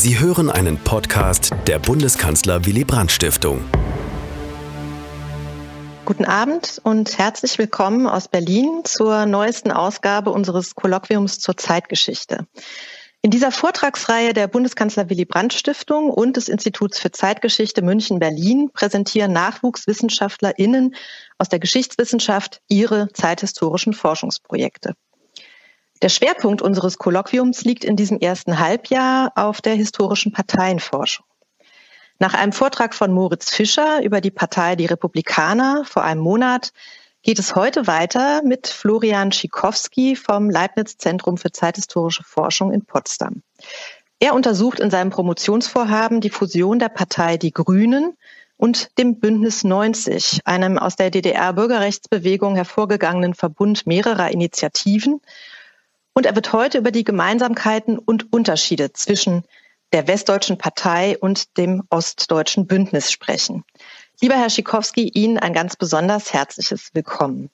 [0.00, 3.64] Sie hören einen Podcast der Bundeskanzler Willy Brandt Stiftung.
[6.04, 12.46] Guten Abend und herzlich willkommen aus Berlin zur neuesten Ausgabe unseres Kolloquiums zur Zeitgeschichte.
[13.22, 19.32] In dieser Vortragsreihe der Bundeskanzler Willy Brandt Stiftung und des Instituts für Zeitgeschichte München-Berlin präsentieren
[19.32, 20.94] NachwuchswissenschaftlerInnen
[21.38, 24.94] aus der Geschichtswissenschaft ihre zeithistorischen Forschungsprojekte.
[26.00, 31.26] Der Schwerpunkt unseres Kolloquiums liegt in diesem ersten Halbjahr auf der historischen Parteienforschung.
[32.20, 36.72] Nach einem Vortrag von Moritz Fischer über die Partei Die Republikaner vor einem Monat
[37.22, 43.42] geht es heute weiter mit Florian Schikowski vom Leibniz Zentrum für zeithistorische Forschung in Potsdam.
[44.20, 48.16] Er untersucht in seinem Promotionsvorhaben die Fusion der Partei Die Grünen
[48.56, 55.20] und dem Bündnis 90, einem aus der DDR-Bürgerrechtsbewegung hervorgegangenen Verbund mehrerer Initiativen
[56.18, 59.44] und er wird heute über die Gemeinsamkeiten und Unterschiede zwischen
[59.92, 63.62] der Westdeutschen Partei und dem Ostdeutschen Bündnis sprechen.
[64.20, 67.50] Lieber Herr Schikowski, Ihnen ein ganz besonders herzliches Willkommen.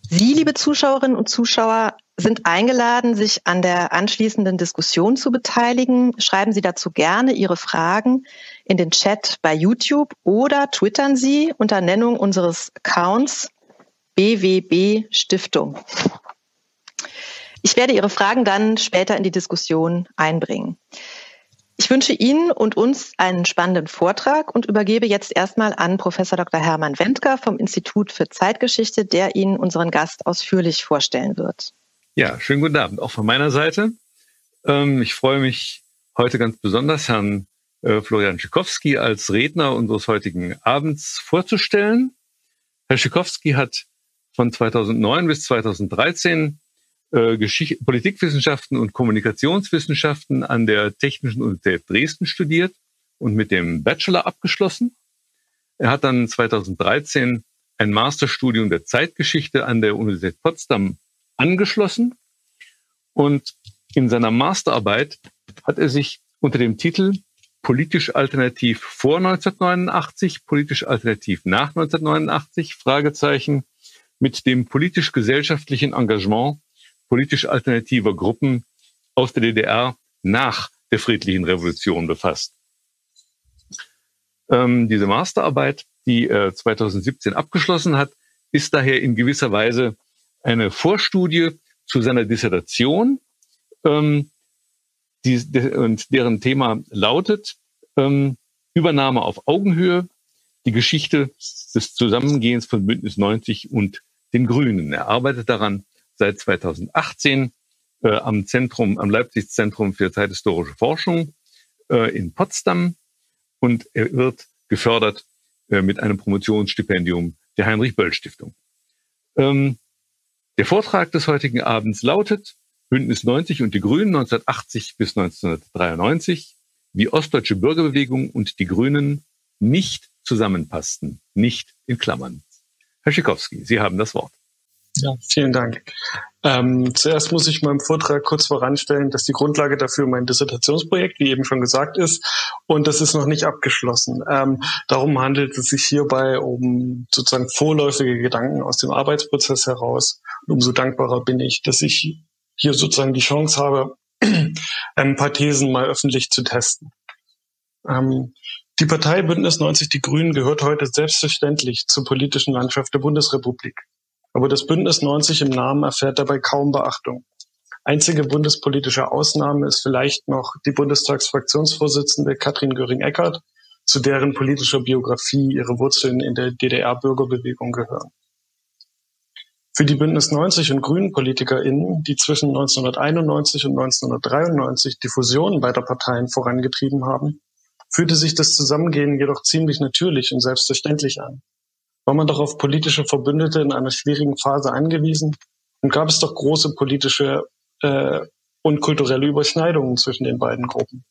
[0.00, 6.18] Sie, liebe Zuschauerinnen und Zuschauer, sind eingeladen, sich an der anschließenden Diskussion zu beteiligen.
[6.18, 8.24] Schreiben Sie dazu gerne Ihre Fragen
[8.64, 13.50] in den Chat bei YouTube oder twittern Sie unter Nennung unseres Accounts
[14.14, 15.78] BWB Stiftung.
[17.66, 20.78] Ich werde Ihre Fragen dann später in die Diskussion einbringen.
[21.76, 26.60] Ich wünsche Ihnen und uns einen spannenden Vortrag und übergebe jetzt erstmal an Professor Dr.
[26.60, 31.72] Hermann Wendker vom Institut für Zeitgeschichte, der Ihnen unseren Gast ausführlich vorstellen wird.
[32.14, 33.90] Ja, schönen guten Abend auch von meiner Seite.
[34.64, 35.82] Ähm, ich freue mich
[36.16, 37.48] heute ganz besonders, Herrn
[37.82, 42.14] äh, Florian Schikowski als Redner unseres heutigen Abends vorzustellen.
[42.88, 43.86] Herr Schikowski hat
[44.36, 46.60] von 2009 bis 2013
[47.12, 47.38] äh,
[47.84, 52.74] Politikwissenschaften und Kommunikationswissenschaften an der Technischen Universität Dresden studiert
[53.18, 54.96] und mit dem Bachelor abgeschlossen.
[55.78, 57.44] Er hat dann 2013
[57.78, 60.96] ein Masterstudium der Zeitgeschichte an der Universität Potsdam
[61.36, 62.14] angeschlossen
[63.12, 63.54] und
[63.94, 65.18] in seiner Masterarbeit
[65.64, 67.12] hat er sich unter dem Titel
[67.62, 73.64] Politisch alternativ vor 1989, politisch alternativ nach 1989, Fragezeichen,
[74.20, 76.60] mit dem politisch-gesellschaftlichen Engagement
[77.08, 78.64] politisch alternativer Gruppen
[79.14, 82.54] aus der DDR nach der friedlichen Revolution befasst.
[84.50, 88.12] Ähm, diese Masterarbeit, die äh, 2017 abgeschlossen hat,
[88.52, 89.96] ist daher in gewisser Weise
[90.42, 93.20] eine Vorstudie zu seiner Dissertation,
[93.84, 94.30] ähm,
[95.24, 97.56] die, de, und deren Thema lautet
[97.96, 98.36] ähm,
[98.74, 100.08] Übernahme auf Augenhöhe,
[100.66, 101.30] die Geschichte
[101.74, 104.02] des Zusammengehens von Bündnis 90 und
[104.32, 104.92] den Grünen.
[104.92, 105.84] Er arbeitet daran
[106.16, 107.52] seit 2018
[108.02, 111.34] äh, am Zentrum, am Leipzig Zentrum für zeithistorische Forschung
[111.90, 112.96] äh, in Potsdam
[113.60, 115.24] und er wird gefördert
[115.68, 118.54] äh, mit einem Promotionsstipendium der Heinrich Böll Stiftung.
[119.36, 119.78] Ähm,
[120.58, 122.56] der Vortrag des heutigen Abends lautet
[122.88, 126.56] Bündnis 90 und die Grünen 1980 bis 1993,
[126.92, 129.24] wie ostdeutsche Bürgerbewegung und die Grünen
[129.58, 132.42] nicht zusammenpassten, nicht in Klammern.
[133.02, 134.32] Herr Schikowski, Sie haben das Wort.
[135.02, 135.82] Ja, vielen Dank.
[136.42, 141.30] Ähm, zuerst muss ich meinem Vortrag kurz voranstellen, dass die Grundlage dafür mein Dissertationsprojekt, wie
[141.30, 142.24] eben schon gesagt ist,
[142.66, 144.22] und das ist noch nicht abgeschlossen.
[144.30, 150.20] Ähm, darum handelt es sich hierbei um sozusagen vorläufige Gedanken aus dem Arbeitsprozess heraus.
[150.46, 152.22] Und umso dankbarer bin ich, dass ich
[152.54, 153.96] hier sozusagen die Chance habe,
[154.96, 156.90] ein paar Thesen mal öffentlich zu testen.
[157.88, 158.34] Ähm,
[158.78, 163.74] die Partei Bündnis 90 Die Grünen gehört heute selbstverständlich zur politischen Landschaft der Bundesrepublik
[164.36, 167.24] aber das Bündnis 90 im Namen erfährt dabei kaum Beachtung.
[167.84, 173.40] Einzige bundespolitische Ausnahme ist vielleicht noch die Bundestagsfraktionsvorsitzende Katrin Göring-Eckardt,
[173.86, 178.10] zu deren politischer Biografie ihre Wurzeln in der DDR-Bürgerbewegung gehören.
[179.74, 185.80] Für die Bündnis 90 und Grünen PolitikerInnen, die zwischen 1991 und 1993 die Fusion beider
[185.80, 187.40] Parteien vorangetrieben haben,
[187.90, 191.40] fühlte sich das Zusammengehen jedoch ziemlich natürlich und selbstverständlich an
[192.06, 195.36] war man doch auf politische Verbündete in einer schwierigen Phase angewiesen
[195.82, 197.42] und gab es doch große politische
[197.82, 198.20] äh,
[198.62, 201.04] und kulturelle Überschneidungen zwischen den beiden Gruppen.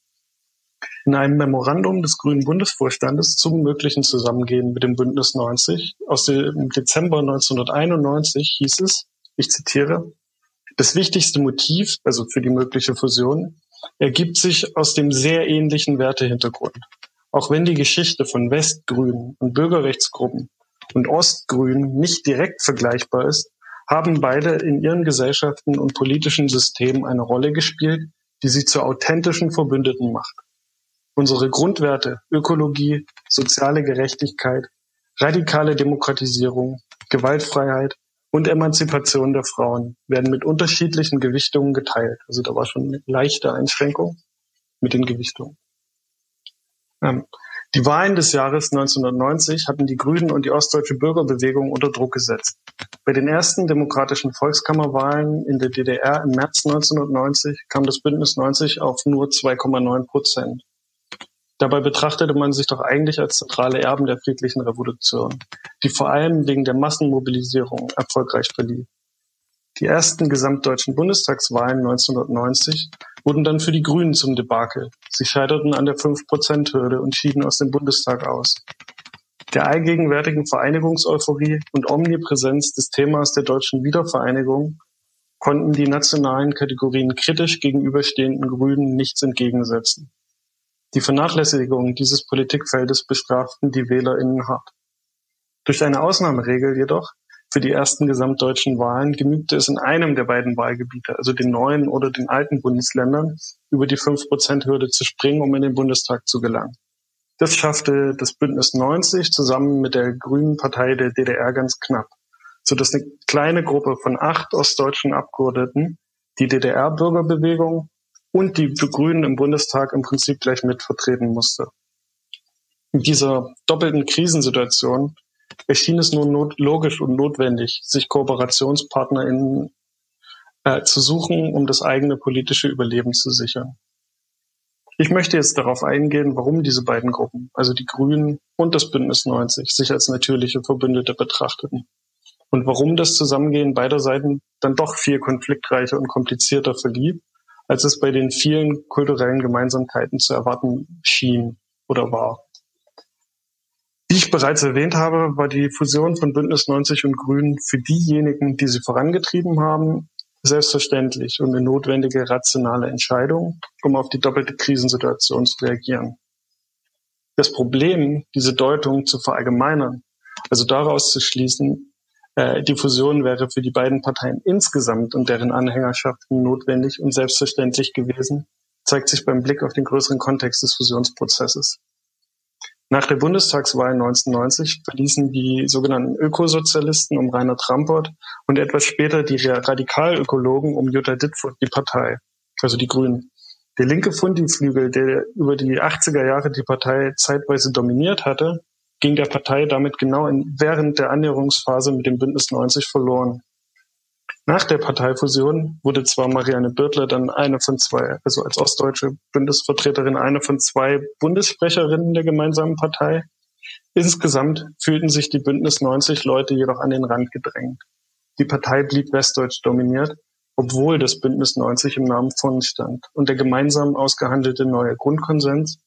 [1.05, 6.69] In einem Memorandum des Grünen Bundesvorstandes zum möglichen Zusammengehen mit dem Bündnis 90 aus dem
[6.69, 9.05] Dezember 1991 hieß es,
[9.35, 10.13] ich zitiere,
[10.77, 13.57] das wichtigste Motiv, also für die mögliche Fusion,
[13.99, 16.77] ergibt sich aus dem sehr ähnlichen Wertehintergrund.
[17.31, 20.49] Auch wenn die Geschichte von Westgrünen und Bürgerrechtsgruppen
[20.93, 23.51] und Ostgrün nicht direkt vergleichbar ist,
[23.87, 28.09] haben beide in ihren Gesellschaften und politischen Systemen eine Rolle gespielt,
[28.43, 30.35] die sie zu authentischen Verbündeten macht.
[31.15, 34.65] Unsere Grundwerte Ökologie, soziale Gerechtigkeit,
[35.19, 36.79] radikale Demokratisierung,
[37.09, 37.95] Gewaltfreiheit
[38.31, 42.19] und Emanzipation der Frauen werden mit unterschiedlichen Gewichtungen geteilt.
[42.27, 44.17] Also da war schon eine leichte Einschränkung
[44.81, 45.57] mit den Gewichtungen.
[47.01, 47.25] Ähm,
[47.75, 52.57] die Wahlen des Jahres 1990 hatten die Grünen und die ostdeutsche Bürgerbewegung unter Druck gesetzt.
[53.03, 58.81] Bei den ersten demokratischen Volkskammerwahlen in der DDR im März 1990 kam das Bündnis 90
[58.81, 60.63] auf nur 2,9 Prozent.
[61.57, 65.37] Dabei betrachtete man sich doch eigentlich als zentrale Erben der friedlichen Revolution,
[65.83, 68.87] die vor allem wegen der Massenmobilisierung erfolgreich verlief.
[69.79, 72.91] Die ersten gesamtdeutschen Bundestagswahlen 1990
[73.25, 74.89] wurden dann für die Grünen zum Debakel.
[75.09, 78.55] Sie scheiterten an der 5-Prozent-Hürde und schieden aus dem Bundestag aus.
[79.53, 84.79] Der allgegenwärtigen Vereinigungseuphorie und Omnipräsenz des Themas der deutschen Wiedervereinigung
[85.39, 90.11] konnten die nationalen Kategorien kritisch gegenüberstehenden Grünen nichts entgegensetzen.
[90.93, 94.69] Die Vernachlässigung dieses Politikfeldes bestraften die WählerInnen hart.
[95.65, 97.11] Durch eine Ausnahmeregel jedoch
[97.51, 101.87] für die ersten gesamtdeutschen Wahlen genügte es in einem der beiden Wahlgebiete, also den neuen
[101.87, 103.37] oder den alten Bundesländern,
[103.71, 106.75] über die 5-Prozent-Hürde zu springen, um in den Bundestag zu gelangen.
[107.37, 112.07] Das schaffte das Bündnis 90 zusammen mit der Grünen Partei der DDR ganz knapp,
[112.63, 115.97] so dass eine kleine Gruppe von acht ostdeutschen Abgeordneten
[116.39, 117.89] die DDR-Bürgerbewegung
[118.31, 121.67] und die Grünen im Bundestag im Prinzip gleich mitvertreten musste.
[122.91, 125.15] In dieser doppelten Krisensituation
[125.67, 129.73] erschien es nun not logisch und notwendig, sich KooperationspartnerInnen
[130.63, 133.77] äh, zu suchen, um das eigene politische Überleben zu sichern.
[134.97, 139.25] Ich möchte jetzt darauf eingehen, warum diese beiden Gruppen, also die Grünen und das Bündnis
[139.25, 141.87] 90, sich als natürliche Verbündete betrachteten.
[142.49, 147.17] Und warum das Zusammengehen beider Seiten dann doch viel konfliktreicher und komplizierter verlief,
[147.67, 151.57] als es bei den vielen kulturellen Gemeinsamkeiten zu erwarten schien
[151.87, 152.44] oder war.
[154.15, 158.55] Wie ich bereits erwähnt habe, war die Fusion von Bündnis 90 und Grünen für diejenigen,
[158.55, 160.07] die sie vorangetrieben haben,
[160.41, 166.15] selbstverständlich und eine notwendige rationale Entscheidung, um auf die doppelte Krisensituation zu reagieren.
[167.35, 170.03] Das Problem, diese Deutung zu verallgemeinern,
[170.49, 171.91] also daraus zu schließen,
[172.35, 177.91] äh, die Fusion wäre für die beiden Parteien insgesamt und deren Anhängerschaften notwendig und selbstverständlich
[177.91, 178.47] gewesen,
[178.85, 181.79] zeigt sich beim Blick auf den größeren Kontext des Fusionsprozesses.
[182.95, 188.11] Nach der Bundestagswahl 1990 verließen die sogenannten Ökosozialisten um Rainer Tramport
[188.47, 192.15] und etwas später die Radikalökologen um Jutta Dittfurt die Partei,
[192.61, 193.31] also die Grünen.
[193.77, 198.61] Der linke Fundiflügel, der über die 80er Jahre die Partei zeitweise dominiert hatte,
[199.01, 203.41] ging der Partei damit genau in, während der Annäherungsphase mit dem Bündnis 90 verloren.
[204.47, 210.17] Nach der Parteifusion wurde zwar Marianne Birtler dann eine von zwei, also als ostdeutsche Bundesvertreterin,
[210.17, 213.23] eine von zwei Bundessprecherinnen der gemeinsamen Partei.
[213.95, 217.81] Insgesamt fühlten sich die Bündnis 90 Leute jedoch an den Rand gedrängt.
[218.37, 220.15] Die Partei blieb westdeutsch dominiert,
[220.55, 225.79] obwohl das Bündnis 90 im Namen von stand und der gemeinsam ausgehandelte neue Grundkonsens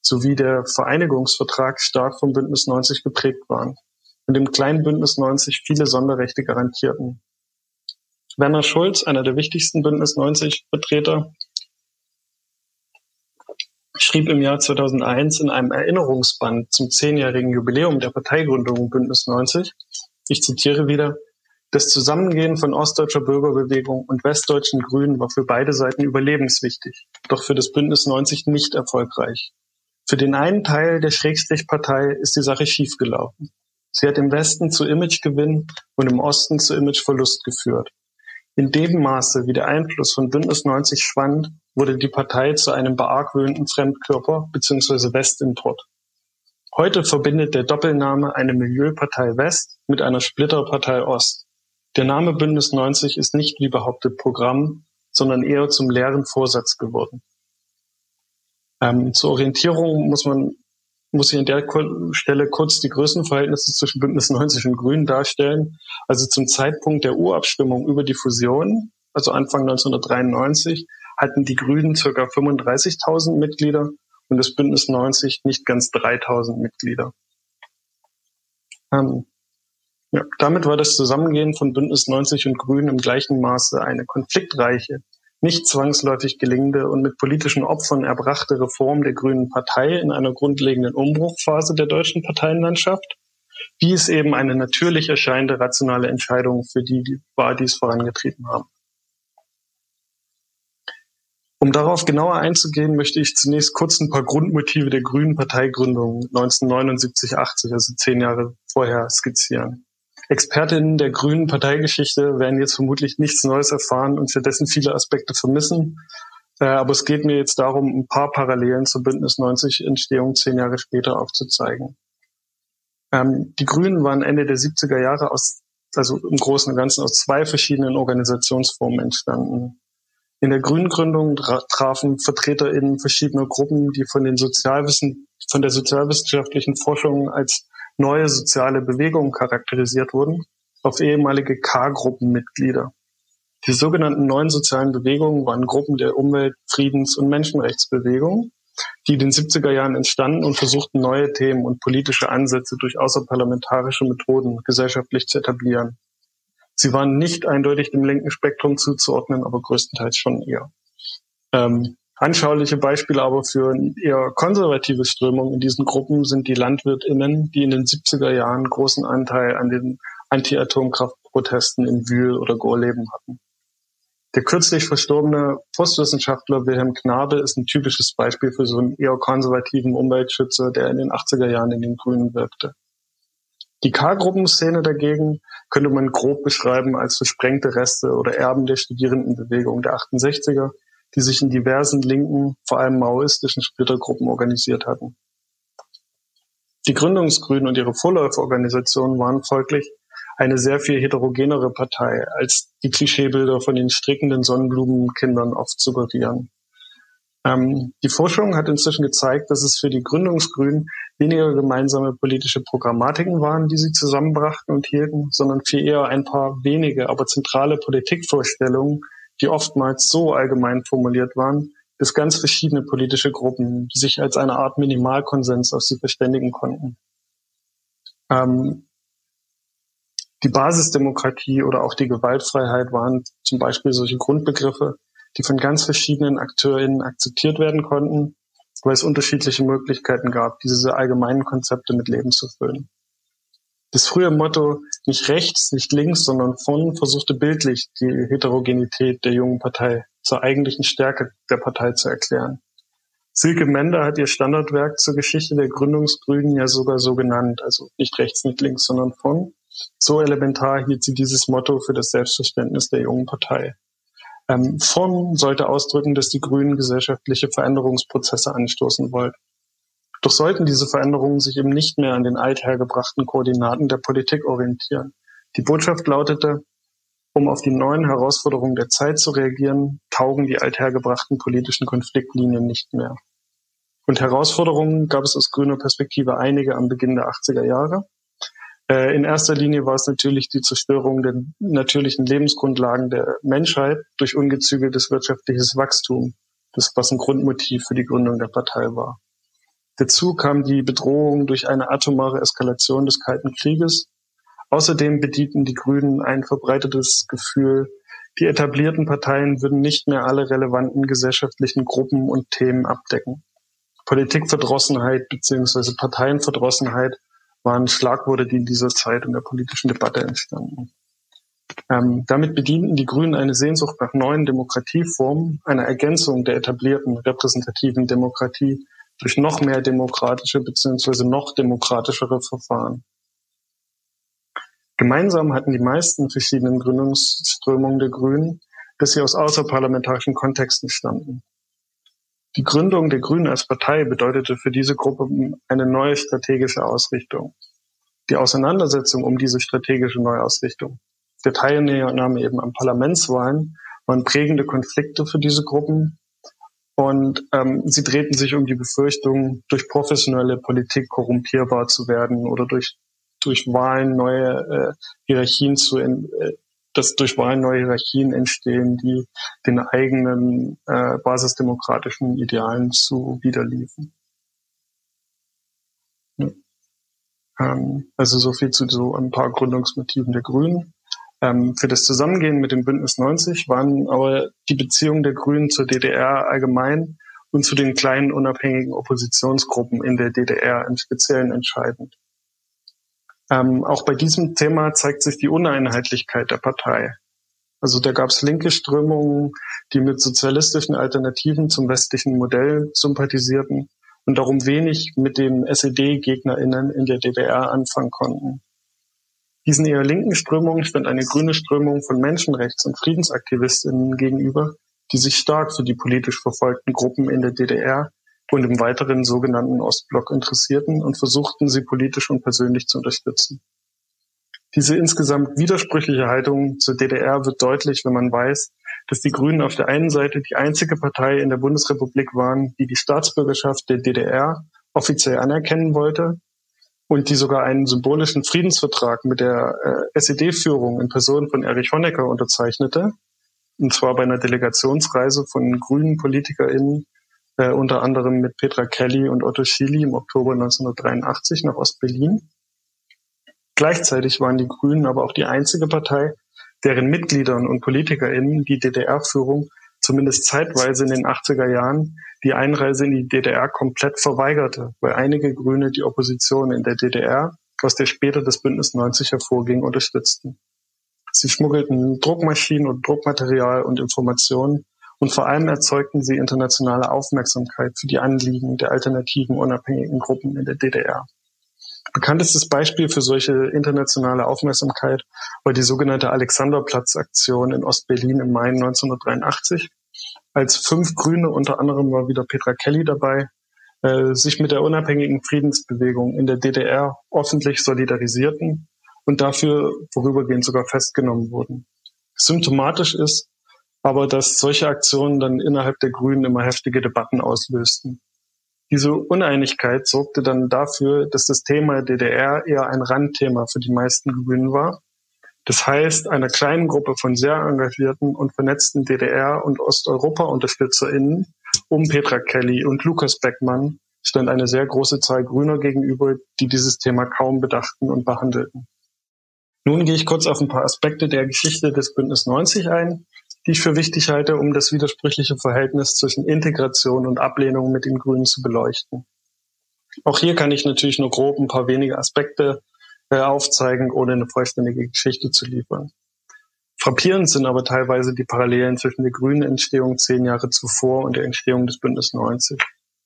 [0.00, 3.74] sowie der Vereinigungsvertrag stark vom Bündnis 90 geprägt waren
[4.26, 7.20] und dem kleinen Bündnis 90 viele Sonderrechte garantierten.
[8.38, 11.32] Werner Schulz, einer der wichtigsten Bündnis 90 Vertreter,
[13.96, 19.72] schrieb im Jahr 2001 in einem Erinnerungsband zum zehnjährigen Jubiläum der Parteigründung Bündnis 90,
[20.28, 21.16] ich zitiere wieder,
[21.70, 27.54] das Zusammengehen von ostdeutscher Bürgerbewegung und westdeutschen Grünen war für beide Seiten überlebenswichtig, doch für
[27.54, 29.52] das Bündnis 90 nicht erfolgreich.
[30.06, 33.50] Für den einen Teil der Schrägstrichpartei ist die Sache schiefgelaufen.
[33.92, 37.90] Sie hat im Westen zu Imagegewinn und im Osten zu Imageverlust geführt.
[38.58, 42.96] In dem Maße, wie der Einfluss von Bündnis 90 schwand, wurde die Partei zu einem
[42.96, 45.12] beargwöhnten Fremdkörper bzw.
[45.12, 45.82] Westimport.
[46.74, 51.46] Heute verbindet der Doppelname eine Milieupartei West mit einer Splitterpartei Ost.
[51.96, 57.22] Der Name Bündnis 90 ist nicht wie behauptet Programm, sondern eher zum leeren Vorsatz geworden.
[58.80, 60.56] Ähm, zur Orientierung muss man
[61.16, 61.66] muss ich an der
[62.12, 65.78] Stelle kurz die Größenverhältnisse zwischen Bündnis 90 und Grünen darstellen.
[66.08, 72.24] Also zum Zeitpunkt der Urabstimmung über die Fusion, also Anfang 1993, hatten die Grünen circa
[72.24, 73.90] 35.000 Mitglieder
[74.28, 77.12] und das Bündnis 90 nicht ganz 3.000 Mitglieder.
[78.92, 79.26] Ähm,
[80.12, 84.98] ja, damit war das Zusammengehen von Bündnis 90 und Grünen im gleichen Maße eine konfliktreiche,
[85.46, 90.92] nicht zwangsläufig gelingende und mit politischen Opfern erbrachte Reform der Grünen Partei in einer grundlegenden
[90.92, 93.16] Umbruchphase der deutschen Parteienlandschaft,
[93.78, 98.64] wie es eben eine natürlich erscheinende rationale Entscheidung für die war, die es vorangetrieben haben.
[101.58, 107.72] Um darauf genauer einzugehen, möchte ich zunächst kurz ein paar Grundmotive der Grünen Parteigründung 1979-80,
[107.72, 109.85] also zehn Jahre vorher, skizzieren.
[110.28, 115.98] Expertinnen der Grünen Parteigeschichte werden jetzt vermutlich nichts Neues erfahren und stattdessen viele Aspekte vermissen.
[116.60, 120.58] Äh, aber es geht mir jetzt darum, ein paar Parallelen zur Bündnis 90 Entstehung zehn
[120.58, 121.96] Jahre später aufzuzeigen.
[123.12, 125.60] Ähm, die Grünen waren Ende der 70er Jahre aus,
[125.94, 129.80] also im Großen und Ganzen aus zwei verschiedenen Organisationsformen entstanden.
[130.40, 137.30] In der Grüngründung trafen VertreterInnen verschiedener Gruppen, die von den Sozialwissen, von der sozialwissenschaftlichen Forschung
[137.30, 137.66] als
[137.98, 140.44] neue soziale Bewegungen charakterisiert wurden,
[140.82, 142.92] auf ehemalige K-Gruppenmitglieder.
[143.66, 148.52] Die sogenannten neuen sozialen Bewegungen waren Gruppen der Umwelt-, Friedens- und Menschenrechtsbewegung,
[149.08, 154.04] die in den 70er Jahren entstanden und versuchten, neue Themen und politische Ansätze durch außerparlamentarische
[154.04, 155.98] Methoden gesellschaftlich zu etablieren.
[156.74, 160.70] Sie waren nicht eindeutig dem linken Spektrum zuzuordnen, aber größtenteils schon eher.
[161.52, 167.62] Ähm, anschauliche Beispiele aber für eher konservative Strömungen in diesen Gruppen sind die LandwirtInnen, die
[167.62, 169.98] in den 70er Jahren großen Anteil an den
[170.30, 173.38] Anti-Atomkraftprotesten in Wühl oder Gorleben hatten.
[174.34, 179.94] Der kürzlich verstorbene Postwissenschaftler Wilhelm Knabe ist ein typisches Beispiel für so einen eher konservativen
[179.94, 182.72] Umweltschützer, der in den 80er Jahren in den Grünen wirkte.
[183.82, 189.94] Die K-Gruppenszene dagegen könnte man grob beschreiben als versprengte Reste oder Erben der Studierendenbewegung der
[189.94, 190.70] 68er,
[191.16, 195.16] die sich in diversen linken, vor allem maoistischen Splittergruppen organisiert hatten.
[196.86, 199.90] Die Gründungsgrünen und ihre Vorläuferorganisationen waren folglich
[200.36, 206.50] eine sehr viel heterogenere Partei, als die Klischeebilder von den strickenden Sonnenblumenkindern oft suggerieren.
[207.44, 210.86] Ähm, die Forschung hat inzwischen gezeigt, dass es für die Gründungsgrünen
[211.18, 216.58] weniger gemeinsame politische Programmatiken waren, die sie zusammenbrachten und hielten, sondern viel eher ein paar
[216.62, 219.00] wenige, aber zentrale Politikvorstellungen,
[219.40, 224.78] die oftmals so allgemein formuliert waren, dass ganz verschiedene politische Gruppen sich als eine Art
[224.78, 226.96] Minimalkonsens auf sie verständigen konnten.
[228.30, 228.88] Ähm,
[230.42, 234.96] die Basisdemokratie oder auch die Gewaltfreiheit waren zum Beispiel solche Grundbegriffe,
[235.38, 238.36] die von ganz verschiedenen AkteurInnen akzeptiert werden konnten,
[238.82, 242.88] weil es unterschiedliche Möglichkeiten gab, diese allgemeinen Konzepte mit Leben zu füllen.
[243.92, 249.58] Das frühe Motto nicht rechts, nicht links, sondern von versuchte bildlich die Heterogenität der jungen
[249.58, 252.60] Partei zur eigentlichen Stärke der Partei zu erklären.
[253.32, 258.18] Silke Mender hat ihr Standardwerk zur Geschichte der Gründungsgrünen ja sogar so genannt, also nicht
[258.18, 259.52] rechts, nicht links, sondern von.
[259.98, 263.74] So elementar hielt sie dieses Motto für das Selbstverständnis der jungen Partei.
[264.48, 269.36] Ähm, von sollte ausdrücken, dass die Grünen gesellschaftliche Veränderungsprozesse anstoßen wollten.
[270.26, 275.14] Doch sollten diese Veränderungen sich eben nicht mehr an den althergebrachten Koordinaten der Politik orientieren.
[275.56, 276.64] Die Botschaft lautete,
[277.32, 282.92] um auf die neuen Herausforderungen der Zeit zu reagieren, taugen die althergebrachten politischen Konfliktlinien nicht
[282.92, 283.14] mehr.
[284.08, 288.02] Und Herausforderungen gab es aus grüner Perspektive einige am Beginn der 80er Jahre.
[288.90, 294.36] Äh, in erster Linie war es natürlich die Zerstörung der natürlichen Lebensgrundlagen der Menschheit durch
[294.36, 296.34] ungezügeltes wirtschaftliches Wachstum,
[296.72, 299.20] das was ein Grundmotiv für die Gründung der Partei war.
[299.96, 304.08] Dazu kam die Bedrohung durch eine atomare Eskalation des Kalten Krieges.
[304.70, 307.88] Außerdem bedienten die Grünen ein verbreitetes Gefühl,
[308.38, 313.42] die etablierten Parteien würden nicht mehr alle relevanten gesellschaftlichen Gruppen und Themen abdecken.
[314.04, 315.94] Politikverdrossenheit bzw.
[315.96, 317.16] Parteienverdrossenheit
[317.62, 320.92] waren Schlagworte, die in dieser Zeit in der politischen Debatte entstanden.
[321.90, 328.06] Ähm, damit bedienten die Grünen eine Sehnsucht nach neuen Demokratieformen, einer Ergänzung der etablierten repräsentativen
[328.06, 328.86] Demokratie
[329.18, 331.24] durch noch mehr demokratische bzw.
[331.24, 333.04] noch demokratischere Verfahren.
[334.98, 338.60] Gemeinsam hatten die meisten verschiedenen Gründungsströmungen der Grünen,
[338.98, 341.42] dass sie aus außerparlamentarischen Kontexten stammten.
[342.56, 345.28] Die Gründung der Grünen als Partei bedeutete für diese Gruppe
[345.68, 347.54] eine neue strategische Ausrichtung.
[348.30, 350.98] Die Auseinandersetzung um diese strategische Neuausrichtung,
[351.44, 356.18] der Teilnahme eben an Parlamentswahlen, waren prägende Konflikte für diese Gruppen
[356.96, 362.66] und ähm, sie drehten sich um die Befürchtung, durch professionelle Politik korrumpierbar zu werden oder
[362.66, 362.96] durch
[363.42, 366.56] durch Wahlen neue äh, Hierarchien zu äh,
[366.94, 369.26] dass durch Wahlen neue Hierarchien entstehen, die
[369.66, 374.14] den eigenen äh, basisdemokratischen Idealen zuwiderliefen.
[376.38, 376.48] Ja.
[377.60, 380.94] Ähm, also so viel zu so ein paar Gründungsmotiven der Grünen.
[381.46, 385.86] Ähm, für das Zusammengehen mit dem Bündnis 90 waren aber die Beziehungen der Grünen zur
[385.86, 387.18] DDR allgemein
[387.52, 392.16] und zu den kleinen unabhängigen Oppositionsgruppen in der DDR im Speziellen entscheidend.
[393.48, 397.14] Ähm, auch bei diesem Thema zeigt sich die Uneinheitlichkeit der Partei.
[397.80, 399.52] Also da gab es linke Strömungen,
[399.92, 403.88] die mit sozialistischen Alternativen zum westlichen Modell sympathisierten
[404.24, 408.62] und darum wenig mit den SED-GegnerInnen in der DDR anfangen konnten.
[409.66, 414.74] Diesen eher linken Strömungen stand eine grüne Strömung von Menschenrechts- und Friedensaktivistinnen gegenüber,
[415.12, 418.10] die sich stark für die politisch verfolgten Gruppen in der DDR
[418.52, 423.60] und im weiteren sogenannten Ostblock interessierten und versuchten, sie politisch und persönlich zu unterstützen.
[424.76, 428.70] Diese insgesamt widersprüchliche Haltung zur DDR wird deutlich, wenn man weiß,
[429.08, 432.86] dass die Grünen auf der einen Seite die einzige Partei in der Bundesrepublik waren, die
[432.86, 436.40] die Staatsbürgerschaft der DDR offiziell anerkennen wollte
[437.08, 442.26] und die sogar einen symbolischen Friedensvertrag mit der äh, SED-Führung in Person von Erich Honecker
[442.26, 443.12] unterzeichnete,
[443.78, 447.06] und zwar bei einer Delegationsreise von grünen PolitikerInnen,
[447.58, 452.48] äh, unter anderem mit Petra Kelly und Otto Schily im Oktober 1983 nach Ostberlin.
[453.74, 456.32] Gleichzeitig waren die Grünen aber auch die einzige Partei,
[456.84, 459.68] deren Mitgliedern und PolitikerInnen die DDR-Führung
[460.00, 465.54] zumindest zeitweise in den 80er Jahren die Einreise in die DDR komplett verweigerte, weil einige
[465.54, 470.58] Grüne die Opposition in der DDR, aus der später das Bündnis 90 hervorging, unterstützten.
[471.32, 474.84] Sie schmuggelten Druckmaschinen und Druckmaterial und Informationen
[475.18, 480.64] und vor allem erzeugten sie internationale Aufmerksamkeit für die Anliegen der alternativen unabhängigen Gruppen in
[480.64, 481.26] der DDR.
[482.16, 485.20] Bekanntestes Beispiel für solche internationale Aufmerksamkeit
[485.64, 489.90] war die sogenannte Alexanderplatz-Aktion in Ostberlin im Mai 1983,
[490.54, 493.48] als fünf Grüne, unter anderem war wieder Petra Kelly dabei,
[494.00, 498.88] äh, sich mit der unabhängigen Friedensbewegung in der DDR öffentlich solidarisierten
[499.26, 501.84] und dafür vorübergehend sogar festgenommen wurden.
[502.34, 503.50] Symptomatisch ist
[504.02, 508.22] aber, dass solche Aktionen dann innerhalb der Grünen immer heftige Debatten auslösten.
[508.90, 514.30] Diese Uneinigkeit sorgte dann dafür, dass das Thema DDR eher ein Randthema für die meisten
[514.44, 515.00] Grünen war.
[515.64, 521.46] Das heißt, einer kleinen Gruppe von sehr engagierten und vernetzten DDR- und Osteuropa-UnterstützerInnen
[521.88, 526.98] um Petra Kelly und Lukas Beckmann stand eine sehr große Zahl Grüner gegenüber, die dieses
[526.98, 528.86] Thema kaum bedachten und behandelten.
[529.84, 533.26] Nun gehe ich kurz auf ein paar Aspekte der Geschichte des Bündnis 90 ein
[533.66, 538.18] die ich für wichtig halte, um das widersprüchliche Verhältnis zwischen Integration und Ablehnung mit den
[538.18, 539.26] Grünen zu beleuchten.
[540.24, 542.80] Auch hier kann ich natürlich nur grob ein paar wenige Aspekte
[543.30, 546.10] äh, aufzeigen, ohne eine vollständige Geschichte zu liefern.
[546.98, 551.44] Frappierend sind aber teilweise die Parallelen zwischen der grünen Entstehung zehn Jahre zuvor und der
[551.44, 552.80] Entstehung des Bündnis 90.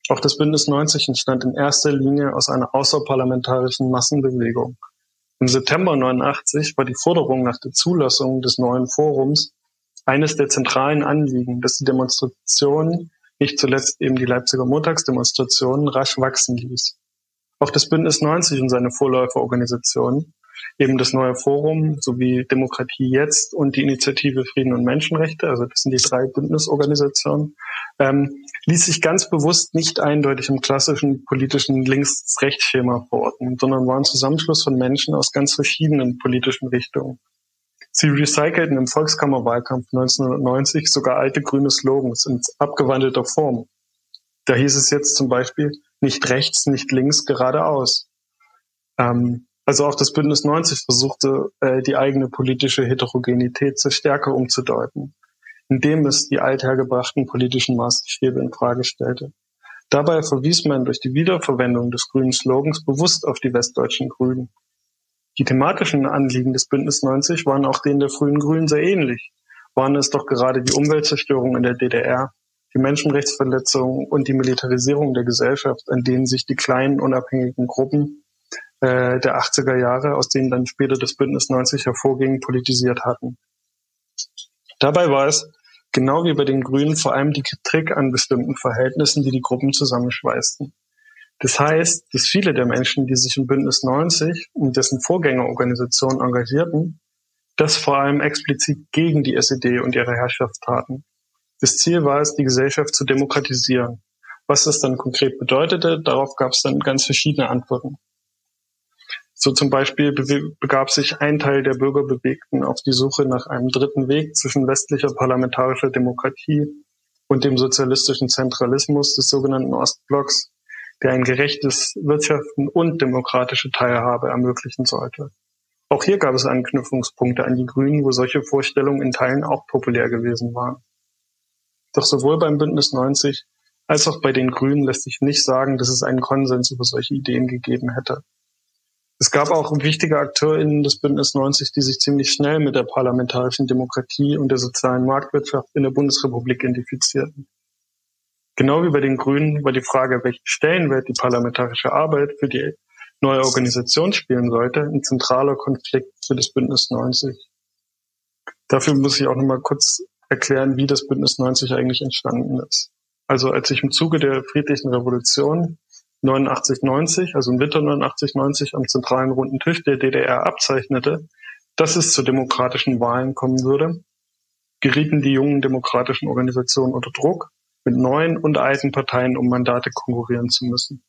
[0.09, 4.77] Auch das Bündnis 90 entstand in erster Linie aus einer außerparlamentarischen Massenbewegung.
[5.39, 9.53] Im September 89 war die Forderung nach der Zulassung des neuen Forums
[10.07, 16.57] eines der zentralen Anliegen, dass die Demonstration, nicht zuletzt eben die Leipziger Montagsdemonstration, rasch wachsen
[16.57, 16.97] ließ.
[17.59, 20.35] Auch das Bündnis 90 und seine Vorläuferorganisationen,
[20.79, 25.83] eben das neue Forum sowie Demokratie jetzt und die Initiative Frieden und Menschenrechte, also das
[25.83, 27.57] sind die drei Bündnisorganisationen,
[27.99, 34.05] ähm, ließ sich ganz bewusst nicht eindeutig im klassischen politischen Links-Rechts-Schema verorten, sondern war ein
[34.05, 37.19] Zusammenschluss von Menschen aus ganz verschiedenen politischen Richtungen.
[37.93, 43.67] Sie recycelten im Volkskammerwahlkampf 1990 sogar alte grüne Slogans in abgewandelter Form.
[44.45, 48.09] Da hieß es jetzt zum Beispiel nicht rechts, nicht links, geradeaus.
[48.99, 55.15] Ähm, also auch das Bündnis 90 versuchte, äh, die eigene politische Heterogenität zur Stärke umzudeuten,
[55.69, 59.33] indem es die althergebrachten politischen Maßstäbe in Frage stellte.
[59.91, 64.51] Dabei verwies man durch die Wiederverwendung des grünen Slogans bewusst auf die westdeutschen Grünen.
[65.41, 69.33] Die thematischen Anliegen des Bündnis 90 waren auch denen der frühen Grünen sehr ähnlich.
[69.75, 72.35] Waren es doch gerade die Umweltzerstörung in der DDR,
[72.75, 78.23] die Menschenrechtsverletzungen und die Militarisierung der Gesellschaft, an denen sich die kleinen unabhängigen Gruppen
[78.81, 83.39] äh, der 80er Jahre, aus denen dann später das Bündnis 90 hervorging, politisiert hatten.
[84.79, 85.51] Dabei war es,
[85.91, 89.73] genau wie bei den Grünen, vor allem die Kritik an bestimmten Verhältnissen, die die Gruppen
[89.73, 90.75] zusammenschweißten.
[91.41, 97.01] Das heißt, dass viele der Menschen, die sich im Bündnis 90 und dessen Vorgängerorganisationen engagierten,
[97.57, 101.05] das vor allem explizit gegen die SED und ihre Herrschaft taten.
[101.61, 104.03] Das Ziel war es, die Gesellschaft zu demokratisieren.
[104.47, 107.97] Was das dann konkret bedeutete, darauf gab es dann ganz verschiedene Antworten.
[109.33, 110.13] So zum Beispiel
[110.61, 115.15] begab sich ein Teil der Bürgerbewegten auf die Suche nach einem dritten Weg zwischen westlicher
[115.15, 116.67] parlamentarischer Demokratie
[117.29, 120.51] und dem sozialistischen Zentralismus des sogenannten Ostblocks
[121.03, 125.31] der ein gerechtes Wirtschaften und demokratische Teilhabe ermöglichen sollte.
[125.89, 130.09] Auch hier gab es Anknüpfungspunkte an die Grünen, wo solche Vorstellungen in Teilen auch populär
[130.09, 130.85] gewesen waren.
[131.93, 133.45] Doch sowohl beim Bündnis 90
[133.91, 137.15] als auch bei den Grünen lässt sich nicht sagen, dass es einen Konsens über solche
[137.15, 138.23] Ideen gegeben hätte.
[139.19, 143.67] Es gab auch wichtige AkteurInnen des Bündnis 90, die sich ziemlich schnell mit der parlamentarischen
[143.67, 147.49] Demokratie und der sozialen Marktwirtschaft in der Bundesrepublik identifizierten.
[148.61, 152.75] Genau wie bei den Grünen war die Frage, welchen Stellenwert die parlamentarische Arbeit für die
[153.23, 157.39] neue Organisation spielen sollte, ein zentraler Konflikt für das Bündnis 90.
[158.69, 162.91] Dafür muss ich auch nochmal kurz erklären, wie das Bündnis 90 eigentlich entstanden ist.
[163.27, 165.79] Also als sich im Zuge der friedlichen Revolution
[166.21, 171.27] 89, 90, also im Winter 89, 90 am zentralen runden Tisch der DDR abzeichnete,
[171.77, 174.05] dass es zu demokratischen Wahlen kommen würde,
[174.81, 177.49] gerieten die jungen demokratischen Organisationen unter Druck,
[177.91, 181.03] mit neuen und alten Parteien um Mandate konkurrieren zu müssen.